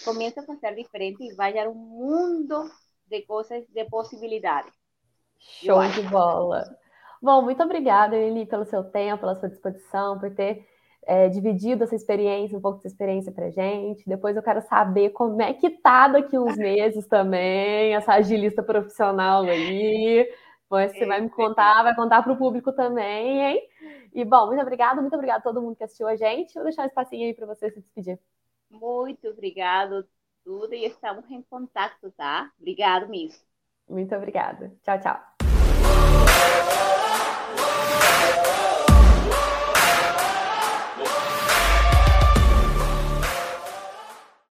Comienza 0.06 0.40
a 0.40 0.46
fazer 0.46 0.74
diferente 0.76 1.22
e 1.24 1.36
vai 1.36 1.60
a 1.60 1.70
um 1.70 1.76
mundo 1.76 2.72
de 3.08 3.22
coisas, 3.24 3.68
de 3.68 3.84
possibilidades. 3.86 4.72
Show 5.38 5.86
de 5.90 6.02
bola. 6.04 6.64
Bom, 7.22 7.42
muito 7.42 7.62
obrigada, 7.62 8.16
Eli, 8.16 8.46
pelo 8.46 8.64
seu 8.66 8.84
tempo, 8.86 9.20
pela 9.20 9.36
sua 9.36 9.50
disposição, 9.50 10.18
por 10.18 10.34
ter 10.34 10.66
é, 11.06 11.28
dividido 11.28 11.84
essa 11.84 11.96
experiência, 11.96 12.58
um 12.58 12.62
pouco 12.62 12.78
dessa 12.78 12.88
experiência 12.88 13.34
para 13.34 13.50
gente. 13.50 14.08
Depois 14.08 14.38
eu 14.38 14.44
quero 14.44 14.62
saber 14.62 15.10
como 15.10 15.42
é 15.42 15.54
que 15.54 15.70
tá 15.70 16.08
daqui 16.08 16.38
uns 16.38 16.56
meses 16.56 17.06
também, 17.08 17.94
essa 17.96 18.14
agilista 18.14 18.64
profissional 18.64 19.44
aí. 19.44 20.26
Você 20.70 21.06
vai 21.06 21.20
me 21.20 21.30
contar, 21.30 21.82
vai 21.82 21.96
contar 21.96 22.22
para 22.22 22.32
o 22.32 22.38
público 22.38 22.72
também, 22.72 23.42
hein? 23.42 23.70
E 24.14 24.24
bom, 24.24 24.48
muito 24.48 24.62
obrigada, 24.62 25.02
muito 25.02 25.16
obrigada 25.16 25.40
a 25.40 25.44
todo 25.44 25.62
mundo 25.62 25.76
que 25.76 25.84
assistiu 25.84 26.08
a 26.08 26.16
gente. 26.16 26.54
Vou 26.54 26.64
deixar 26.64 26.84
um 26.84 26.88
espacinho 26.88 27.26
aí 27.26 27.34
para 27.34 27.48
você 27.48 27.72
se 27.72 27.82
despedir. 27.82 28.20
Muito 28.70 29.28
obrigado, 29.28 30.08
tudo, 30.44 30.74
e 30.76 30.86
estamos 30.86 31.30
em 31.32 31.42
contato, 31.42 32.12
tá? 32.16 32.52
Obrigado 32.60 33.10
mesmo. 33.10 33.42
Muito 33.90 34.16
obrigada. 34.16 34.72
Tchau, 34.84 35.00
tchau. 35.00 35.20